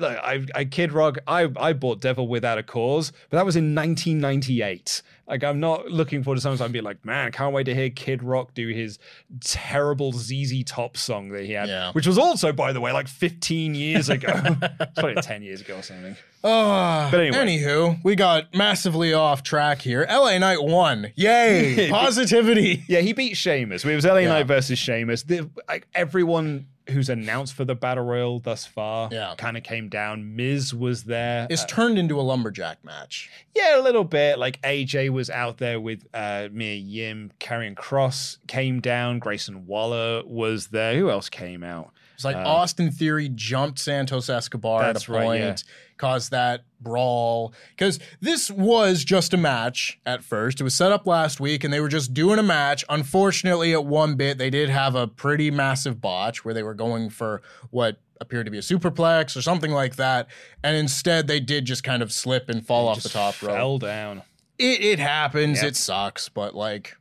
[0.00, 1.18] I, I, I Kid Rock.
[1.26, 5.02] I, I bought Devil Without a Cause, but that was in 1998.
[5.26, 6.64] Like, I'm not looking forward to something.
[6.64, 8.98] I'm be like, man, I can't wait to hear Kid Rock do his
[9.40, 11.92] terrible ZZ Top song that he had, Yeah.
[11.92, 14.28] which was also, by the way, like 15 years ago.
[14.62, 16.16] it's probably 10 years ago or something.
[16.44, 17.36] Uh, But anyway.
[17.58, 20.04] anywho, we got massively off track here.
[20.10, 21.12] LA Knight won.
[21.14, 21.88] Yay!
[21.90, 22.84] Positivity.
[22.88, 23.84] Yeah, he beat Sheamus.
[23.84, 24.28] It was LA Yeah.
[24.28, 25.22] Knight versus Sheamus.
[25.22, 29.34] The, like, everyone who's announced for the Battle Royal thus far Yeah.
[29.38, 30.34] kind of came down.
[30.36, 31.46] Miz was there.
[31.50, 33.30] It's Uh, turned into a lumberjack match.
[33.54, 34.38] Yeah, a little bit.
[34.38, 37.32] Like AJ was out there with uh, Mia Yim.
[37.40, 39.18] Karrion Kross came down.
[39.18, 40.94] Grayson Waller was there.
[40.98, 41.92] Who else came out?
[42.30, 45.72] It's like Austin Theory jumped Santos Escobar at Uh, a right, point, yeah.
[45.96, 47.52] caused that brawl.
[47.70, 50.60] Because this was just a match at first.
[50.60, 52.84] It was set up last week, and they were just doing a match.
[52.88, 57.10] Unfortunately, at one bit, they did have a pretty massive botch where they were going
[57.10, 60.28] for what appeared to be a superplex or something like that,
[60.62, 63.56] and instead they did just kind of slip and fall off the top rope.
[63.56, 64.22] Fell down.
[64.60, 65.58] it it happens.
[65.60, 65.70] Yep.
[65.72, 66.96] It sucks, but like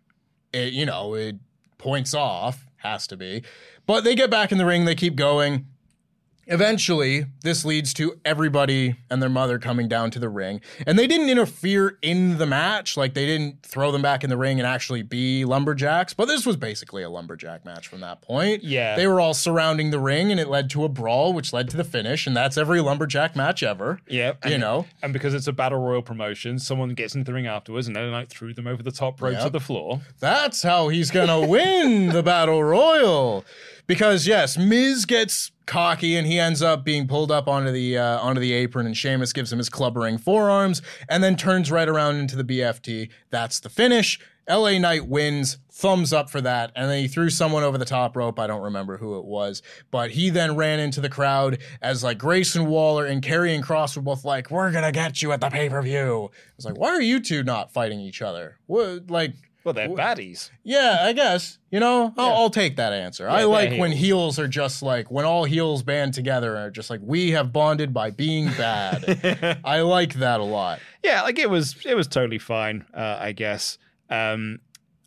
[0.51, 1.35] it, you know, it
[1.77, 3.43] points off has to be.
[3.85, 4.85] But they get back in the ring.
[4.85, 5.67] They keep going.
[6.47, 10.61] Eventually, this leads to everybody and their mother coming down to the ring.
[10.85, 12.97] And they didn't interfere in the match.
[12.97, 16.13] Like, they didn't throw them back in the ring and actually be lumberjacks.
[16.13, 18.63] But this was basically a lumberjack match from that point.
[18.63, 18.95] Yeah.
[18.95, 21.77] They were all surrounding the ring, and it led to a brawl, which led to
[21.77, 22.27] the finish.
[22.27, 23.99] And that's every lumberjack match ever.
[24.07, 24.85] Yeah, You know?
[25.01, 28.11] and because it's a battle royal promotion, someone gets into the ring afterwards, and then,
[28.11, 30.01] Knight threw them over the top rope to the floor.
[30.19, 33.45] That's how he's gonna win the battle royal.
[33.91, 38.19] Because yes, Miz gets cocky and he ends up being pulled up onto the uh,
[38.19, 42.15] onto the apron, and Sheamus gives him his clubbering forearms, and then turns right around
[42.15, 43.09] into the BFT.
[43.31, 44.17] That's the finish.
[44.49, 45.57] LA Knight wins.
[45.69, 46.71] Thumbs up for that.
[46.73, 48.39] And then he threw someone over the top rope.
[48.39, 49.61] I don't remember who it was.
[49.89, 54.01] But he then ran into the crowd as like Grayson Waller and Karrion Kross were
[54.01, 56.29] both like, We're gonna get you at the pay-per-view.
[56.33, 58.57] I was like, Why are you two not fighting each other?
[58.67, 60.49] What like Well, they're baddies.
[60.63, 61.59] yeah, I guess.
[61.69, 63.29] You know, I'll, I'll take that answer.
[63.29, 64.39] I they're like when heels.
[64.39, 67.93] are just like, when all heels band together and are just like, we have bonded
[67.93, 69.61] by being bad.
[69.63, 70.79] I like that a lot.
[71.03, 73.77] Yeah, like it was it was totally fine, uh, I guess.
[74.09, 74.59] Um,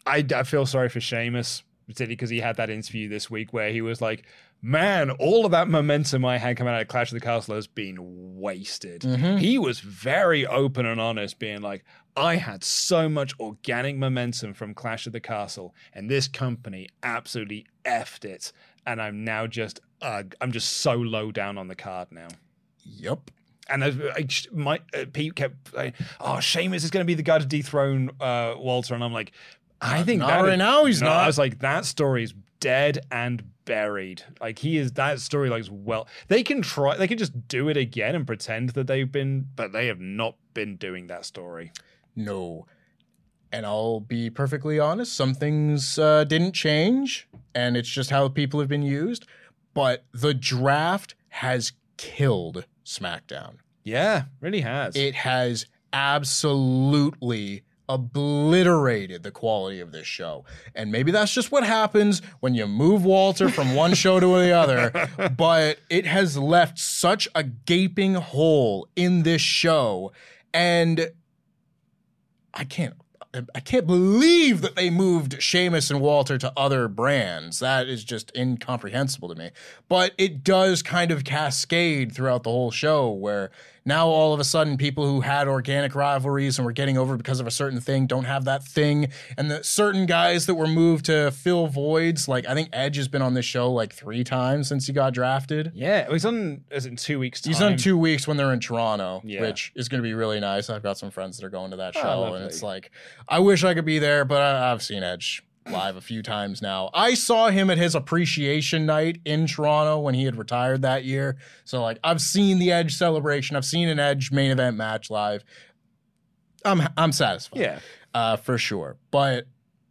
[0.06, 3.70] I, I feel sorry for Sheamus, particularly because he had that interview this week where
[3.70, 4.24] he was like,
[4.66, 7.66] Man, all of that momentum I had coming out of Clash of the Castle has
[7.66, 9.02] been wasted.
[9.02, 11.84] He was very open and honest, being like,
[12.16, 17.66] I had so much organic momentum from Clash of the Castle, and this company absolutely
[17.84, 18.52] effed it.
[18.86, 22.28] And I'm now just, uh, I'm just so low down on the card now.
[22.84, 23.30] Yep.
[23.68, 27.22] And as I, my uh, Pete kept saying, "Oh, Sheamus is going to be the
[27.22, 29.32] guy to dethrone uh, Walter," and I'm like,
[29.80, 31.20] "I think not that right now, he's No, not.
[31.20, 34.22] I was like, "That story is dead and buried.
[34.40, 35.48] Like he is that story.
[35.48, 39.10] Like well, they can try, they can just do it again and pretend that they've
[39.10, 41.72] been, but they have not been doing that story.
[42.16, 42.66] No.
[43.52, 48.58] And I'll be perfectly honest, some things uh, didn't change, and it's just how people
[48.60, 49.26] have been used.
[49.74, 53.56] But the draft has killed SmackDown.
[53.84, 54.96] Yeah, really has.
[54.96, 60.44] It has absolutely obliterated the quality of this show.
[60.74, 64.52] And maybe that's just what happens when you move Walter from one show to the
[64.52, 70.12] other, but it has left such a gaping hole in this show
[70.52, 71.10] and
[72.54, 72.94] I can't
[73.54, 77.58] I can't believe that they moved Sheamus and Walter to other brands.
[77.58, 79.50] That is just incomprehensible to me.
[79.88, 83.50] But it does kind of cascade throughout the whole show where
[83.84, 87.40] now all of a sudden people who had organic rivalries and were getting over because
[87.40, 89.08] of a certain thing don't have that thing.
[89.36, 93.08] And the certain guys that were moved to fill voids, like I think Edge has
[93.08, 95.72] been on this show like three times since he got drafted.
[95.74, 97.40] Yeah, he's on as in two weeks.
[97.42, 97.52] Time.
[97.52, 99.42] He's on two weeks when they're in Toronto, Yeah.
[99.42, 100.70] which is going to be really nice.
[100.70, 102.40] I've got some friends that are going to that Oh, show, lovely.
[102.40, 102.90] and it's like,
[103.28, 106.60] I wish I could be there, but I, I've seen Edge live a few times
[106.60, 106.90] now.
[106.92, 111.36] I saw him at his appreciation night in Toronto when he had retired that year.
[111.64, 115.44] So, like, I've seen the Edge celebration, I've seen an Edge main event match live.
[116.64, 117.78] I'm I'm satisfied Yeah,
[118.14, 118.96] uh, for sure.
[119.10, 119.46] But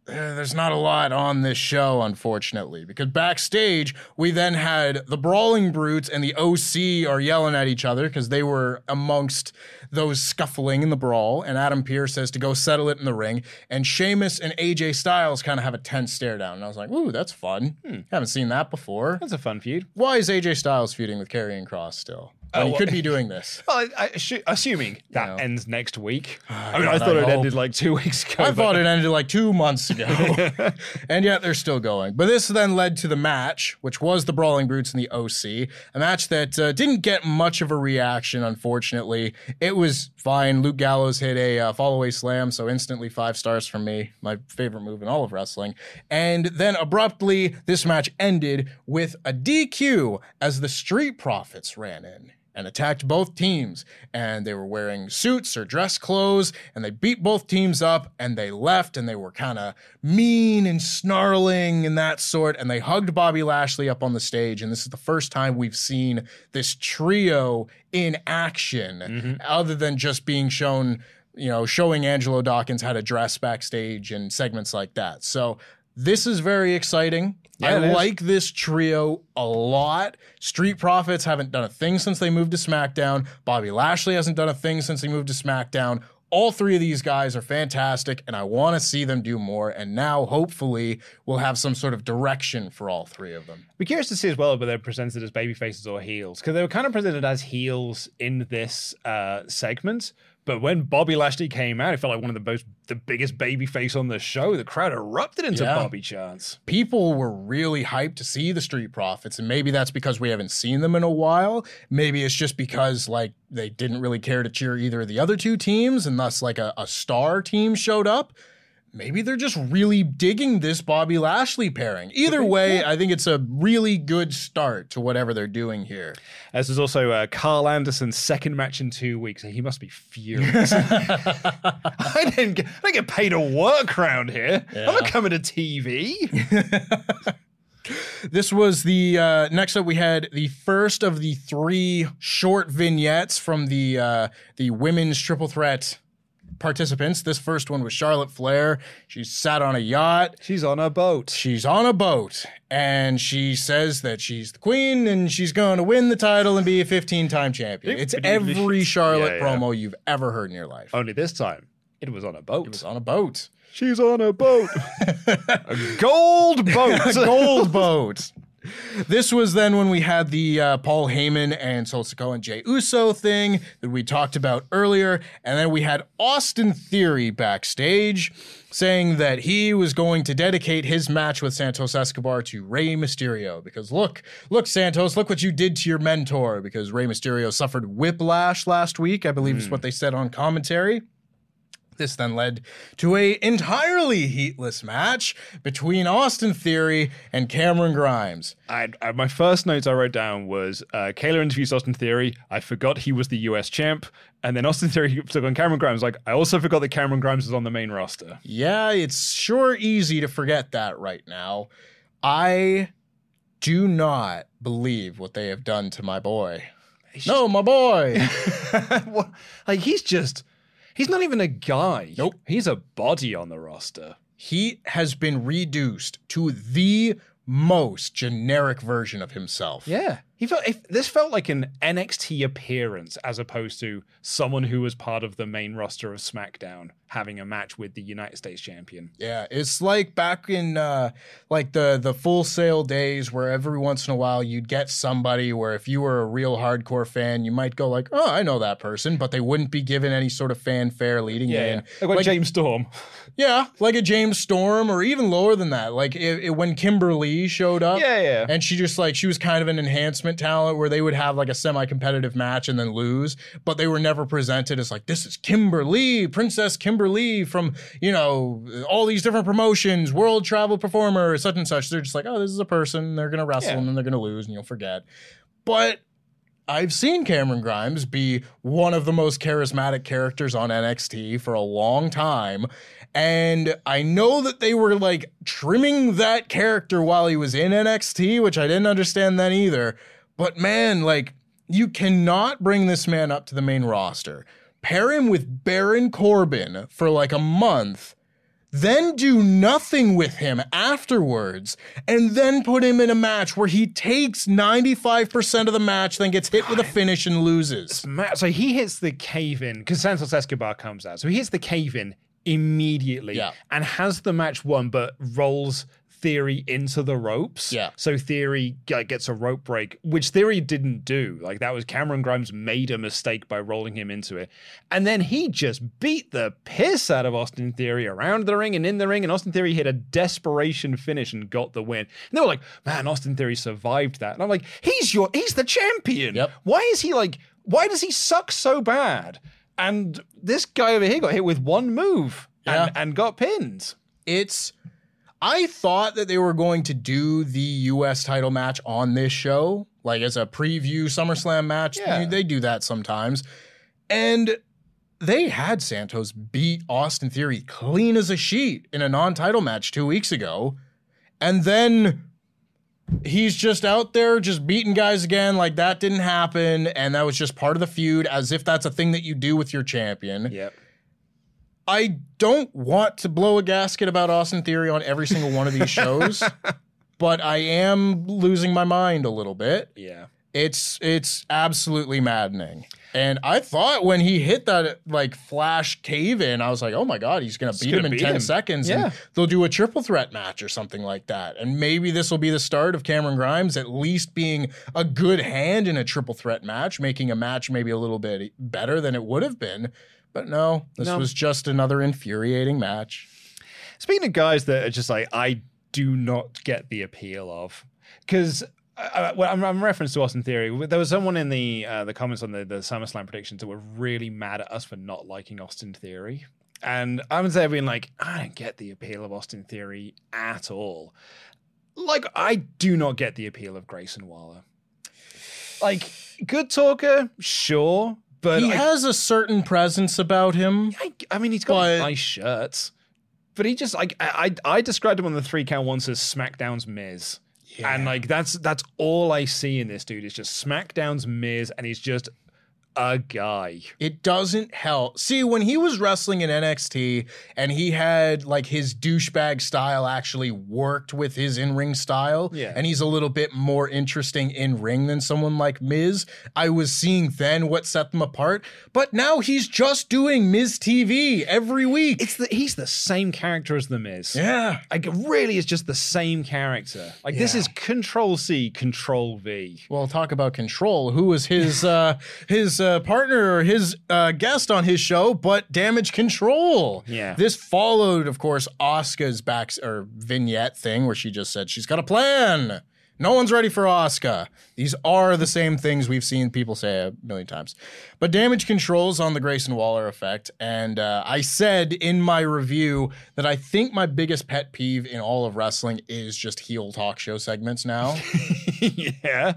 [0.06, 5.16] Eh, there's not a lot on this show, unfortunately, because backstage we then had the
[5.16, 9.52] Brawling Brutes and the OC are yelling at each other because they were amongst
[9.90, 11.40] those scuffling in the brawl.
[11.42, 13.42] And Adam Pearce says to go settle it in the ring.
[13.70, 16.56] And Sheamus and AJ Styles kind of have a tense stare down.
[16.56, 17.76] And I was like, ooh, that's fun.
[17.86, 18.00] Hmm.
[18.10, 19.18] Haven't seen that before.
[19.20, 19.86] that's a fun feud.
[19.94, 22.32] Why is AJ Styles feuding with Karrion Kross still?
[22.54, 23.62] When he well- could be doing this.
[23.68, 25.36] Well, I, I, assu- assuming that know.
[25.36, 26.38] ends next week.
[26.48, 27.28] I mean, God, I thought I it hope.
[27.32, 28.44] ended like two weeks ago.
[28.44, 30.06] I but- thought it ended like two months ago.
[31.08, 32.14] and yet they're still going.
[32.14, 35.68] But this then led to the match, which was the Brawling Brutes and the OC,
[35.94, 39.34] a match that uh, didn't get much of a reaction, unfortunately.
[39.60, 40.62] It was fine.
[40.62, 44.38] Luke Gallows hit a uh, fall away slam, so instantly five stars from me, my
[44.48, 45.74] favorite move in all of wrestling.
[46.10, 52.32] And then abruptly, this match ended with a DQ as the Street Profits ran in
[52.54, 53.84] and attacked both teams.
[54.12, 58.36] And they were wearing suits or dress clothes, and they beat both teams up, and
[58.38, 62.56] they left, and they were kind of mean and snarling and that sort.
[62.58, 64.62] And they hugged Bobby Lashley up on the stage.
[64.62, 69.34] And this is the first time we've seen this trio in action, mm-hmm.
[69.46, 71.02] other than just being shown,
[71.34, 75.24] you know, showing Angelo Dawkins how to dress backstage and segments like that.
[75.24, 75.58] So
[75.96, 77.36] this is very exciting.
[77.58, 80.16] Yeah, I like this trio a lot.
[80.40, 83.26] Street Profits haven't done a thing since they moved to SmackDown.
[83.44, 86.02] Bobby Lashley hasn't done a thing since he moved to SmackDown.
[86.30, 89.70] All three of these guys are fantastic, and I want to see them do more.
[89.70, 93.66] And now, hopefully, we'll have some sort of direction for all three of them.
[93.78, 96.54] Be curious to see as well whether they're presented as baby faces or heels because
[96.54, 100.12] they were kind of presented as heels in this uh, segment.
[100.46, 103.38] But when Bobby Lashley came out, it felt like one of the most the biggest
[103.38, 104.56] baby face on the show.
[104.56, 105.76] The crowd erupted into Yeah.
[105.76, 106.58] Bobby chants.
[106.66, 110.50] people were really hyped to see the Street Profits, and maybe that's because we haven't
[110.50, 111.64] seen them in a while.
[111.88, 115.36] Maybe it's just because like they didn't really care to cheer either of the other
[115.36, 118.34] two teams, and thus like a, a star team showed up.
[118.96, 122.12] Maybe they're just really digging this Bobby Lashley pairing.
[122.14, 126.14] Either way, I think it's a really good start to whatever they're doing here.
[126.52, 129.42] This is also uh, Carl Anderson's second match in two weeks.
[129.42, 130.72] He must be furious.
[130.72, 134.64] I didn't get, I didn't get paid to work around here.
[134.76, 136.14] I'm not coming to TV.
[138.30, 139.84] This was the uh, next up.
[139.84, 145.48] We had the first of the three short vignettes from the uh, the women's triple
[145.48, 145.98] threat
[146.58, 147.22] participants.
[147.22, 148.78] This first one was Charlotte Flair.
[149.08, 150.36] She sat on a yacht.
[150.40, 151.30] She's on a boat.
[151.30, 155.82] She's on a boat and she says that she's the queen and she's going to
[155.82, 157.98] win the title and be a 15 time champion.
[157.98, 159.56] It's every Charlotte Yeah, yeah.
[159.56, 160.90] promo you've ever heard in your life.
[160.94, 161.66] Only this time,
[162.00, 162.66] it was on a boat.
[162.66, 163.48] It was on a boat.
[163.72, 164.68] She's on a boat.
[165.26, 167.00] a gold boat.
[167.06, 168.30] a gold boat.
[169.08, 172.62] This was then when we had the uh, Paul Heyman and Solo Sikoa and Jey
[172.66, 175.20] Uso thing that we talked about earlier.
[175.42, 178.32] And then we had Austin Theory backstage
[178.70, 183.62] saying that he was going to dedicate his match with Santos Escobar to Rey Mysterio.
[183.62, 186.60] Because look, look, Santos, look what you did to your mentor.
[186.60, 191.02] Because Rey Mysterio suffered whiplash last week, I believe is what they said on commentary.
[191.96, 192.62] This then led
[192.98, 198.56] to a entirely heatless match between Austin Theory and Cameron Grimes.
[198.68, 202.34] I, I, my first notes I wrote down was uh, Kayla interviews Austin Theory.
[202.50, 204.06] I forgot he was the US champ.
[204.42, 206.02] And then Austin Theory took on Cameron Grimes.
[206.02, 208.38] Like, I also forgot that Cameron Grimes was on the main roster.
[208.42, 211.68] Yeah, it's sure easy to forget that right now.
[212.22, 212.90] I
[213.60, 216.64] do not believe what they have done to my boy.
[217.26, 218.26] No, my boy.
[219.68, 220.44] Like, he's just,
[220.94, 222.14] he's not even a guy.
[222.16, 222.34] Nope.
[222.46, 224.16] He's a body on the roster.
[224.36, 227.14] he has been reduced to the
[227.46, 229.86] most generic version of himself.
[229.86, 230.18] Yeah.
[230.44, 234.94] He felt if this felt like an NXT appearance as opposed to someone who was
[234.94, 239.08] part of the main roster of SmackDown having a match with the United States champion.
[239.18, 241.12] Yeah, it's like back in uh,
[241.48, 245.52] like the the Full Sail days where every once in a while you'd get somebody
[245.52, 248.58] where if you were a real hardcore fan, you might go like, "Oh, I know
[248.58, 251.84] that person," but they wouldn't be given any sort of fanfare leading in.
[252.02, 252.86] Like, like James Storm.
[253.36, 255.92] Yeah, like a James Storm or even lower than that.
[255.92, 257.98] Like it, it, when Kimberly showed up.
[257.98, 258.46] Yeah, yeah.
[258.48, 261.36] And she just like she was kind of an enhancement talent where they would have
[261.36, 265.26] like a semi-competitive match and then lose, but they were never presented as like this
[265.26, 271.56] is Kimberly, Princess Kimberly from, you know, all these different promotions, world travel performer, such
[271.56, 271.90] and such.
[271.90, 273.78] They're just like, "Oh, this is a person, they're going to wrestle Yeah.
[273.78, 275.02] and then they're going to lose and you'll forget."
[275.64, 276.00] But
[276.66, 281.60] I've seen Cameron Grimes be one of the most charismatic characters on NXT for a
[281.60, 282.64] long time.
[283.14, 288.42] And I know that they were like trimming that character while he was in NXT,
[288.42, 289.96] which I didn't understand then either.
[290.36, 291.34] But man, like,
[291.68, 294.44] you cannot bring this man up to the main roster,
[294.82, 298.14] pair him with Baron Corbin for like a month,
[298.70, 301.76] then do nothing with him afterwards,
[302.08, 306.32] and then put him in a match where he takes 95% of the match, then
[306.32, 308.04] gets hit with a finish and loses.
[308.04, 311.20] Ma- So he hits the cave in because Santos Escobar comes out.
[311.20, 313.52] So he hits the cave in immediately Yeah.
[313.70, 315.86] and has the match won, but rolls
[316.24, 317.70] Theory into the ropes.
[317.70, 317.90] Yeah.
[317.96, 321.38] So Theory gets a rope break, which Theory didn't do.
[321.42, 324.48] Like that was Cameron Grimes made a mistake by rolling him into it.
[324.90, 328.86] And then he just beat the piss out of Austin Theory around the ring and
[328.86, 329.22] in the ring.
[329.22, 332.00] And Austin Theory hit a desperation finish and got the win.
[332.00, 334.32] And they were like, man, Austin Theory survived that.
[334.34, 336.34] And I'm like, he's your he's the champion.
[336.34, 336.50] Yep.
[336.62, 339.40] Why is he like why does he suck so bad?
[339.76, 342.84] And this guy over here got hit with one move Yeah.
[342.86, 343.94] and, and got pinned.
[344.24, 344.72] it's
[345.46, 349.86] I thought that they were going to do the US title match on this show,
[350.02, 351.98] like as a preview SummerSlam match.
[351.98, 352.24] Yeah.
[352.24, 353.44] They do that sometimes.
[354.08, 354.56] And
[355.18, 360.06] they had Santos beat Austin Theory clean as a sheet in a non-title match 2
[360.06, 360.76] weeks ago.
[361.42, 362.24] And then
[363.22, 367.36] he's just out there just beating guys again like that didn't happen and that was
[367.36, 369.82] just part of the feud as if that's a thing that you do with your
[369.82, 370.50] champion.
[370.50, 370.72] Yep.
[371.86, 375.74] I don't want to blow a gasket about Austin Theory on every single one of
[375.74, 376.42] these shows,
[377.18, 379.90] but I am losing my mind a little bit.
[379.96, 380.26] Yeah.
[380.52, 382.86] It's it's absolutely maddening.
[383.12, 387.04] And I thought when he hit that like flash cave in, I was like, oh
[387.04, 388.40] my god, he's gonna beat gonna him in beat ten him.
[388.40, 389.04] seconds, Yeah.
[389.06, 391.56] and they'll do a triple threat match or something like that.
[391.56, 395.40] And maybe this will be the start of Cameron Grimes at least being a good
[395.40, 399.14] hand in a triple threat match, making a match maybe a little bit better than
[399.16, 399.90] it would have been.
[400.34, 401.16] But no, this No.
[401.18, 403.28] was just another infuriating match.
[403.98, 405.62] Speaking of guys that are just like, I
[405.92, 407.86] do not get the appeal of,
[408.20, 408.62] because
[408.96, 410.86] uh, well, I'm, I'm reference to Austin Theory.
[410.86, 413.78] There was someone in the uh, the comments on the, the SummerSlam predictions that were
[413.96, 416.46] really mad at us for not liking Austin Theory.
[416.82, 420.70] And I was there being like, I don't get the appeal of Austin Theory at
[420.70, 421.14] all.
[421.96, 424.64] Like, I do not get the appeal of Grayson Waller.
[425.80, 426.10] Like,
[426.46, 430.92] good talker, sure, but he I, has a certain presence about him.
[431.00, 432.92] I, I mean, he's got But- nice shirts,
[433.56, 436.20] but he just like I, I I described him on the three count once as
[436.20, 437.40] SmackDown's Miz,
[437.82, 441.86] and like that's that's all I see in this dude is just SmackDown's Miz, and
[441.86, 442.28] he's just
[442.96, 443.80] a guy.
[443.98, 445.18] It doesn't help.
[445.18, 447.26] See, when he was wrestling in NXT
[447.56, 452.72] and he had like his douchebag style actually worked with his in ring style, Yeah.
[452.76, 456.24] and he's a little bit more interesting in ring than someone like Miz,
[456.54, 458.64] I was seeing then what set them apart.
[458.92, 462.22] But now he's just doing Miz TV every week.
[462.22, 464.36] It's the he's the same character as the Miz.
[464.36, 464.80] yeah.
[464.90, 467.12] Like it really is just the same character.
[467.24, 469.80] Like this is Control C, Control V.
[469.88, 471.10] Well, talk about control.
[471.10, 472.18] Who was his uh,
[472.48, 475.34] his uh, partner or his uh, guest on his show?
[475.34, 477.04] But Damage Control.
[477.06, 477.34] Yeah.
[477.34, 481.98] This followed, of course, Asuka's back or vignette thing where she just said she's got
[481.98, 482.82] a plan.
[483.16, 484.48] No one's ready for Asuka.
[484.74, 487.76] These are the same things we've seen people say a million times.
[488.18, 490.50] But damage controls on the Grayson Waller effect.
[490.58, 495.20] And uh, I said in my review that I think my biggest pet peeve in
[495.20, 498.16] all of wrestling is just heel talk show segments now.
[498.80, 499.54] yeah.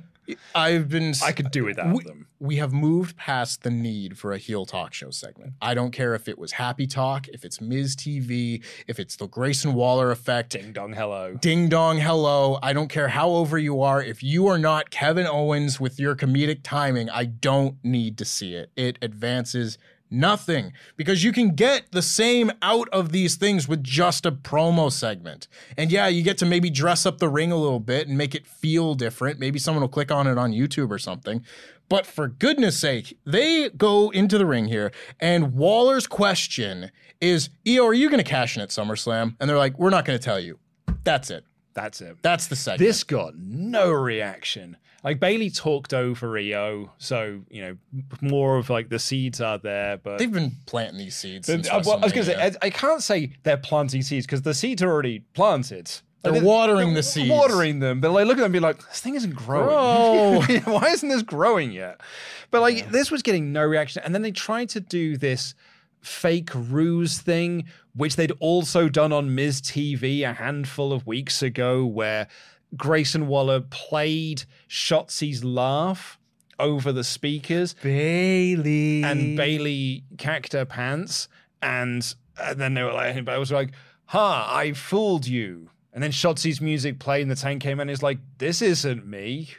[0.56, 1.14] I've been.
[1.24, 2.28] I could do without we, them.
[2.40, 5.54] we have moved past the need for a heel talk show segment.
[5.62, 9.28] I don't care if it was Happy Talk, if it's Miz TV, if it's the
[9.28, 10.52] Grayson Waller effect.
[10.52, 11.36] Ding dong hello.
[11.36, 12.60] Ding dong, hello.
[12.62, 14.02] I don't care how over you are.
[14.02, 18.56] If you are not Kevin Owens with your comedic timing, I don't need to see
[18.56, 18.72] it.
[18.76, 19.78] It advances
[20.10, 20.74] Nothing.
[20.96, 25.48] Because you can get the same out of these things with just a promo segment.
[25.78, 28.36] And yeah, you get to maybe dress up the ring a little bit and make
[28.36, 29.40] it feel different.
[29.40, 31.44] Maybe someone will click on it on YouTube or something.
[31.90, 34.92] But for goodness sake, they go into the ring here,
[35.22, 36.92] and Waller's question
[37.22, 39.36] is, IYO, are you going to cash in at SummerSlam?
[39.40, 40.60] And they're like, we're not going to tell you.
[41.04, 41.46] That's it.
[41.78, 42.18] That's it.
[42.24, 42.80] That's the segment.
[42.80, 44.78] This got no reaction.
[45.04, 47.78] Like Bayley talked over IYO, so you know
[48.20, 51.46] more of like the seeds are there, but They've been planting these seeds.
[51.46, 54.26] Since Uh, well, I was going to say I, I can't say they're planting seeds
[54.26, 55.92] because the seeds are already planted.
[56.24, 57.30] They're Like, watering they're the seeds.
[57.30, 60.42] watering them, but like look at them, and be like, this thing isn't growing.
[60.66, 62.02] Why isn't this growing yet?
[62.50, 65.54] But like this was getting no reaction, and then they tried to do this
[66.02, 71.86] fake ruse thing, which they'd also done on Miz TV a handful of weeks ago,
[71.86, 72.28] where
[72.76, 76.20] Grayson Waller played Shotzi's laugh
[76.60, 79.04] over the speakers Bayley.
[79.04, 81.28] and Bayley cacked her pants,
[81.62, 83.72] and, and then they were like, but I was like,
[84.08, 87.82] "Ha, I fooled you." And then Shotzi's music played, and the tank came in.
[87.82, 89.50] And he's like, "This isn't me,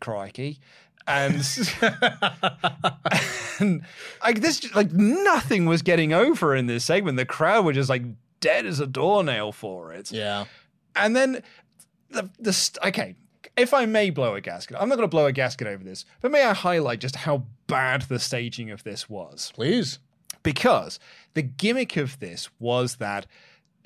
[0.00, 0.60] crikey."
[1.06, 1.34] And,
[3.60, 3.82] and
[4.22, 7.16] like this, like nothing was getting over in this segment.
[7.16, 8.02] The crowd were just like
[8.40, 10.10] dead as a doornail for it.
[10.10, 10.44] Yeah.
[10.96, 11.42] And then
[12.10, 13.16] the the st- okay,
[13.56, 16.04] if I may blow a gasket, I'm not going to blow a gasket over this,
[16.20, 19.52] but may I highlight just how bad the staging of this was?
[19.54, 19.98] Please.
[20.42, 20.98] Because
[21.34, 23.26] the gimmick of this was that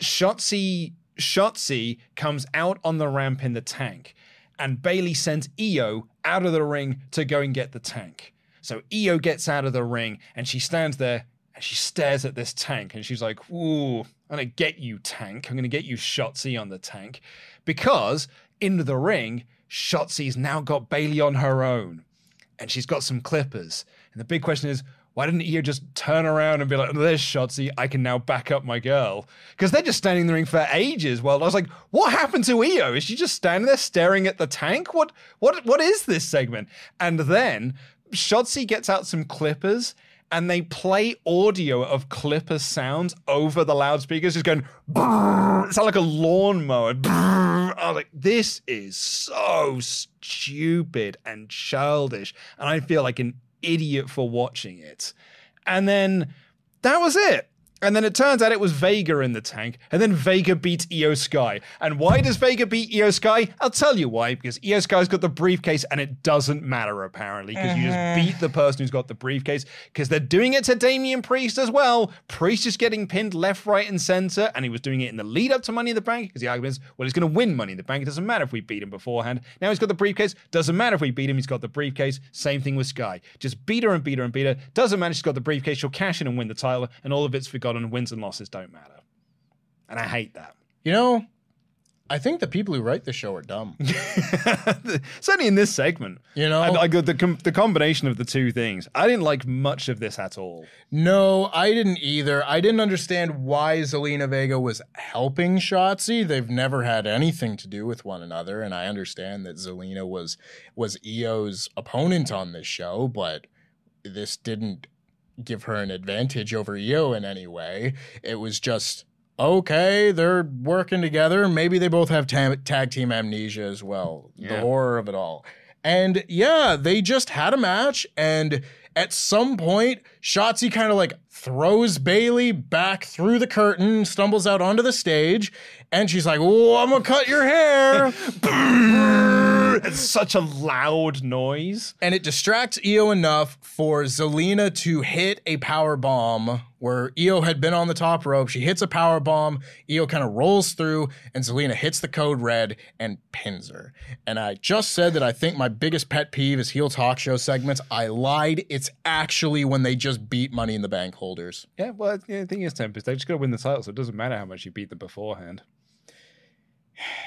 [0.01, 4.14] Shotzi Shotzi comes out on the ramp in the tank,
[4.59, 8.35] and Bayley sends IYO out of the ring to go and get the tank.
[8.61, 11.24] So IYO gets out of the ring and she stands there
[11.55, 15.49] and she stares at this tank and she's like, Ooh, I'm gonna get you, tank.
[15.49, 17.22] I'm gonna get you Shotzi on the tank.
[17.64, 18.29] Because
[18.61, 22.05] in the ring, Shotzi's now got Bayley on her own
[22.59, 23.85] and she's got some clippers.
[24.12, 24.83] And the big question is,
[25.19, 28.53] why didn't IYO just turn around and be like, there's Shotzi, I can now back
[28.53, 29.27] up my girl?
[29.51, 31.21] Because they're just standing in the ring for ages.
[31.21, 32.95] Well, I was like, what happened to IYO?
[32.95, 34.95] Is she just standing there staring at the tank?
[34.95, 35.11] What
[35.41, 36.69] what what is this segment?
[37.01, 37.75] And then
[38.12, 39.97] Shotzi gets out some clippers
[40.31, 45.97] and they play audio of clipper sounds over the loudspeakers, just going, it sounds like
[45.97, 46.95] a lawnmower.
[46.95, 47.77] Brrr.
[47.77, 52.35] I was like, this is so stupid and childish.
[52.57, 55.13] And I feel like an idiot for watching it.
[55.67, 56.35] And then
[56.83, 57.48] that was it.
[57.81, 60.87] And then it turns out it was Vega in the tank, and then Vega beats
[60.93, 61.61] IYO Sky.
[61.81, 63.49] And why does Vega beat IYO Sky?
[63.61, 64.35] I'll tell you why.
[64.35, 67.55] Because IYO Sky's got the briefcase, and it doesn't matter apparently.
[67.55, 68.14] Because you just uh-huh.
[68.16, 69.64] beat the person who's got the briefcase.
[69.93, 72.12] Because they're doing it to Damian Priest as well.
[72.26, 75.24] Priest is getting pinned left, right, and center, and he was doing it in the
[75.24, 76.31] lead up to Money in the Bank.
[76.31, 78.03] Because the argument is, well, he's going to win Money in the Bank.
[78.03, 79.41] It doesn't matter if we beat him beforehand.
[79.61, 80.35] Now he's got the briefcase.
[80.51, 81.37] Doesn't matter if we beat him.
[81.37, 82.18] He's got the briefcase.
[82.33, 83.20] Same thing with Sky.
[83.39, 84.57] Just beat her and beat her and beat her.
[84.74, 85.14] Doesn't matter.
[85.14, 85.79] She's got the briefcase.
[85.79, 87.68] She'll cash in and win the title, and all of it's forgotten.
[87.77, 89.01] And wins and losses don't matter.
[89.89, 90.55] And I hate that.
[90.85, 91.27] You know,
[92.11, 93.77] I think the people who write the show are dumb.
[95.21, 96.19] Certainly in this segment.
[96.35, 96.62] You know?
[96.62, 98.89] I, I the, com- the combination of the two things.
[98.95, 100.64] I didn't like much of this at all.
[100.91, 102.43] No, I didn't either.
[102.47, 106.27] I didn't understand why Zelina Vega was helping Shotzi.
[106.27, 110.39] They've never had anything to do with one another, and I understand that Zelina was
[110.75, 113.47] was IYO's opponent on this show, but
[114.03, 114.87] this didn't
[115.45, 117.95] give her an advantage over IYO in any way.
[118.22, 119.05] It was just
[119.39, 121.49] okay, they're working together.
[121.49, 124.32] Maybe they both have ta- tag team amnesia as well.
[124.36, 125.45] The horror of it all.
[125.84, 128.62] And yeah, they just had a match, and
[128.97, 134.61] at some point, Shotzi kind of like throws Bayley back through the curtain, stumbles out
[134.61, 135.53] onto the stage,
[135.93, 138.12] and she's like, "Oh, I'm gonna cut your hair."
[139.85, 141.95] It's such a loud noise.
[142.03, 147.61] and it distracts IYO enough for Zelina to hit a power bomb where IYO had
[147.61, 148.49] been on the top rope.
[148.49, 149.61] She hits a power bomb.
[149.91, 153.93] IYO kind of rolls through, and Zelina hits the code red and pins her.
[154.26, 157.37] And I just said that I think my biggest pet peeve is heel talk show
[157.37, 157.81] segments.
[157.91, 158.64] I lied.
[158.68, 161.66] It's actually when they just beat Money in the Bank holders.
[161.79, 163.95] Yeah, well, the thing is, Tempest, they just got to win the title, so it
[163.97, 165.62] doesn't matter how much you beat them beforehand.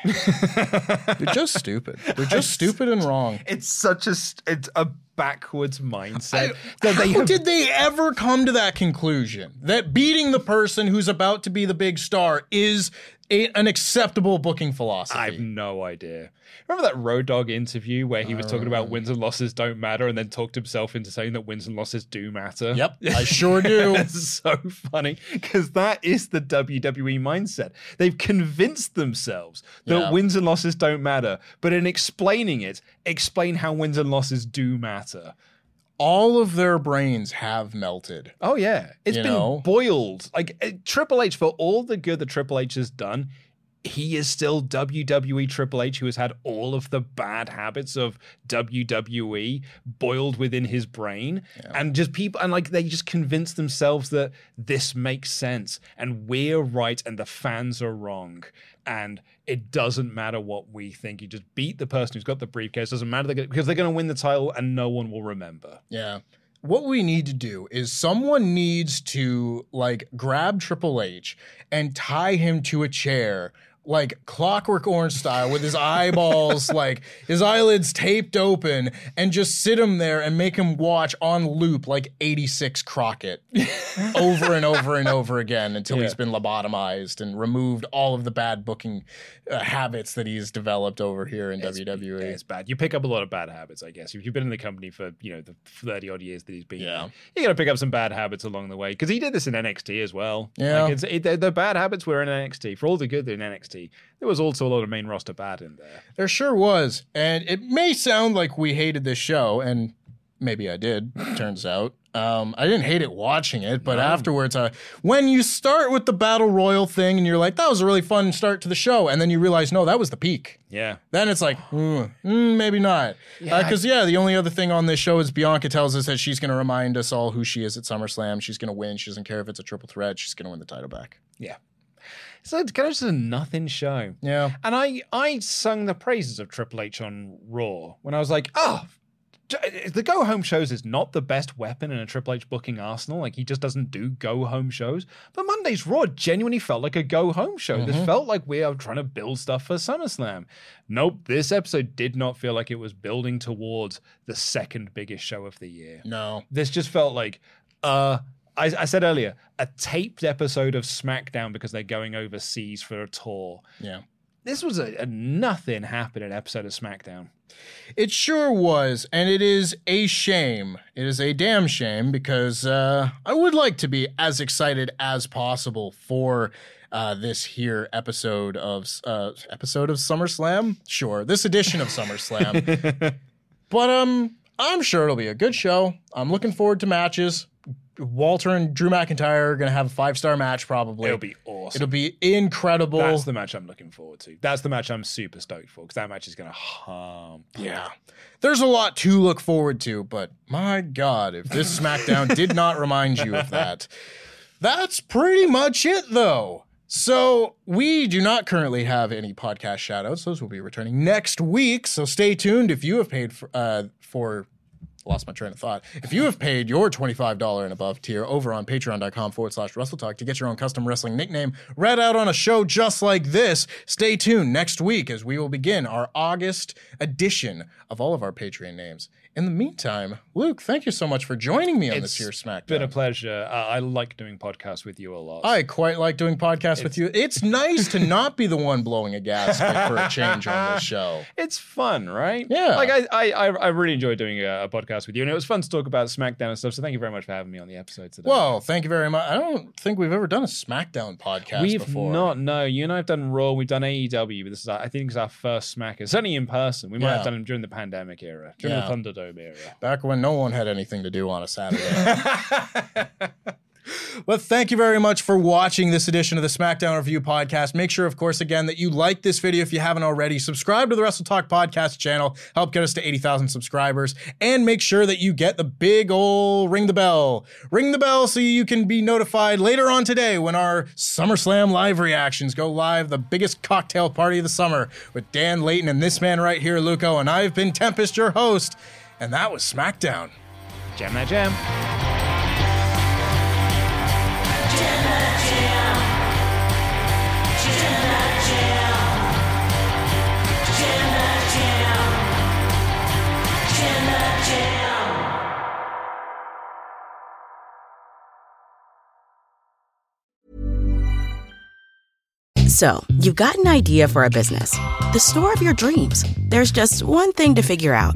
[0.03, 1.97] They're just stupid.
[2.15, 3.39] They're just stupid and wrong.
[3.47, 4.11] It's such a
[4.47, 8.75] it's a backwards mindset I- that they how have did they ever come to that
[8.75, 12.91] conclusion that beating the person who's about to be the big star is
[13.31, 15.17] a, an acceptable booking philosophy?
[15.17, 16.29] I have no idea.
[16.67, 20.07] Remember that Road Dog interview where he was talking about wins and losses don't matter
[20.07, 22.73] and then talked himself into saying that wins and losses do matter?
[22.73, 23.95] Yep, I sure do.
[23.95, 24.57] it's so
[24.91, 27.71] funny because that is the WWE mindset.
[27.97, 30.11] They've convinced themselves that Yeah.
[30.11, 34.77] wins and losses don't matter, but in explaining it, explain how wins and losses do
[34.77, 35.33] matter.
[36.01, 38.33] All of their brains have melted.
[38.41, 39.61] Oh yeah, it's been know?
[39.63, 40.31] boiled.
[40.33, 43.29] Like uh, Triple H, for all the good that Triple H has done,
[43.83, 48.17] he is still WWE Triple H, who has had all of the bad habits of
[48.47, 51.43] WWE boiled within his brain,
[51.73, 56.61] and just people, and like they just convince themselves that this makes sense, and we're
[56.61, 58.43] right, and the fans are wrong.
[58.85, 61.21] And it doesn't matter what we think.
[61.21, 62.89] You just beat the person who's got the briefcase.
[62.89, 65.23] Doesn't matter they're gonna- because they're going to win the title, and no one will
[65.23, 65.79] remember.
[65.89, 66.19] Yeah.
[66.61, 71.35] What we need to do is someone needs to like grab Triple H
[71.71, 73.51] and tie him to a chair
[73.83, 79.79] like clockwork orange style with his eyeballs like his eyelids taped open and just sit
[79.79, 83.41] him there and make him watch on loop like 86 Crockett
[84.15, 88.31] over and over and over again until he's been lobotomized and removed all of the
[88.31, 89.03] bad booking
[89.49, 91.63] uh, habits that he's developed over here in E.
[91.63, 92.19] WWE.
[92.21, 92.69] Yeah, it's bad.
[92.69, 94.13] You pick up a lot of bad habits, I guess.
[94.15, 96.63] If you've been in the company for you know the thirty odd years that he's
[96.65, 97.09] been, Yeah.
[97.09, 99.33] there, you got to pick up some bad habits along the way because he did
[99.33, 100.51] this in NXT as well.
[100.57, 100.83] Yeah.
[100.83, 102.77] like it's, it, the, the bad habits were in NXT.
[102.77, 105.61] For all the good in NXT, there was also a lot of main roster bad
[105.61, 106.03] in there.
[106.15, 107.03] There sure was.
[107.15, 109.93] And it may sound like we hated this show, and
[110.39, 111.93] maybe I did, turns out.
[112.13, 116.11] Um, I didn't hate it watching it, but afterwards, uh, when you start with the
[116.11, 119.07] Battle Royal thing and you're like, that was a really fun start to the show,
[119.07, 120.59] and then you realize, no, that was the peak.
[120.69, 123.15] Yeah, Then it's like, mm, mm, maybe not.
[123.39, 126.37] Because, yeah, the only other thing on this show is Bianca tells us that she's
[126.37, 128.41] going to remind us all who she is at SummerSlam.
[128.41, 128.97] She's going to win.
[128.97, 130.19] She doesn't care if it's a triple threat.
[130.19, 131.17] She's going to win the title back.
[131.39, 131.55] yeah.
[132.43, 134.15] So it's kind of just a nothing show.
[134.21, 134.51] Yeah.
[134.63, 138.49] And I I sung the praises of Triple H on Raw when I was like,
[138.55, 138.85] oh,
[139.93, 143.19] the go home shows is not the best weapon in a Triple H booking arsenal.
[143.19, 145.05] Like he just doesn't do go home shows.
[145.33, 147.85] But Monday's Raw genuinely felt like a go home show.
[147.85, 150.45] This felt like we are trying to build stuff for SummerSlam.
[150.87, 155.45] Nope, this episode did not feel like it was building towards the second biggest show
[155.45, 156.01] of the year.
[156.05, 156.43] No.
[156.49, 157.39] This just felt like
[157.83, 158.19] uh
[158.57, 163.07] I, I said earlier, a taped episode of SmackDown because they're going overseas for a
[163.07, 164.01] tour Yeah.
[164.43, 167.27] this was a, a nothing happening episode of SmackDown.
[167.97, 170.77] It sure was, and it is a shame.
[170.95, 175.27] It is a damn shame because uh, I would like to be as excited as
[175.27, 176.51] possible for
[176.93, 180.77] uh, this here episode of uh, episode of SummerSlam.
[180.87, 183.15] Sure, this edition of SummerSlam.
[183.69, 185.93] but um, I'm sure it'll be a good show.
[186.13, 187.47] I'm looking forward to matches.
[188.01, 191.07] Walter and Drew McIntyre are gonna have a five star match probably.
[191.07, 191.77] It'll be awesome.
[191.77, 192.99] It'll be incredible.
[192.99, 194.37] That's the match I'm looking forward to.
[194.41, 197.45] That's the match I'm super stoked for because that match is going to hump.
[197.57, 197.89] Yeah.
[198.41, 202.79] There's a lot to look forward to, but my God, if this SmackDown did not
[202.79, 203.87] remind you of that.
[204.59, 206.65] That's pretty much it, though.
[206.87, 210.25] So, we do not currently have any podcast shoutouts.
[210.25, 211.87] Those will be returning next week.
[211.87, 214.45] So, stay tuned if you have paid for, uh, for
[215.05, 215.83] lost my train of thought.
[215.95, 220.17] If you have paid your $25 and above tier over on patreon.com forward slash WrestleTalk
[220.17, 223.67] to get your own custom wrestling nickname read out on a show just like this,
[223.85, 228.31] stay tuned next week as we will begin our August edition of all of our
[228.31, 229.09] Patreon names.
[229.33, 232.57] In the meantime, Luke, thank you so much for joining me on this here SmackDown.
[232.57, 233.47] It's been a pleasure.
[233.49, 235.45] Uh, I like doing podcasts with you a lot.
[235.45, 237.09] I quite like doing podcasts with you.
[237.13, 240.83] It's nice to not be the one blowing a gasket for a change on this
[240.93, 241.23] show.
[241.37, 242.45] it's fun, right?
[242.49, 242.75] Yeah.
[242.75, 245.45] Like I, I, I really enjoy doing a, a podcast with you, and it was
[245.45, 246.73] fun to talk about SmackDown and stuff.
[246.73, 248.29] So thank you very much for having me on the episode today.
[248.29, 249.29] Well, thank you very much.
[249.29, 252.11] I don't think we've ever done a SmackDown podcast We've before.
[252.11, 252.37] not.
[252.37, 253.53] No, you and I have done Raw.
[253.53, 256.09] We've done AEW, but this is, our, I think, it's our first Smacker.
[256.09, 256.89] Certainly in person.
[256.91, 257.15] We might Yeah.
[257.15, 258.89] have done them during the pandemic era, during Yeah.
[258.89, 259.55] the Thunderdome era.
[259.79, 263.09] back when no one had anything to do on a Saturday.
[264.25, 267.73] Well, thank you very much for watching this edition of the SmackDown Review podcast.
[267.73, 270.37] Make sure, of course, again, that you like this video if you haven't already.
[270.37, 272.35] Subscribe to the WrestleTalk podcast channel.
[272.55, 274.13] Help get us to 80,000 subscribers.
[274.39, 277.45] And make sure that you get the big ol' ring the bell.
[277.71, 281.99] Ring the bell so you can be notified later on today when our SummerSlam live
[281.99, 283.09] reactions go live.
[283.09, 286.79] The biggest cocktail party of the summer with Dan Layton and this man right here,
[286.79, 287.17] Luco.
[287.17, 288.77] And I've been Tempest, your host.
[289.21, 290.31] And that was SmackDown.
[290.97, 291.53] Jam that jam.
[312.67, 314.71] So, you've got an idea for a business,
[315.13, 316.25] the store of your dreams.
[316.49, 318.15] There's just one thing to figure out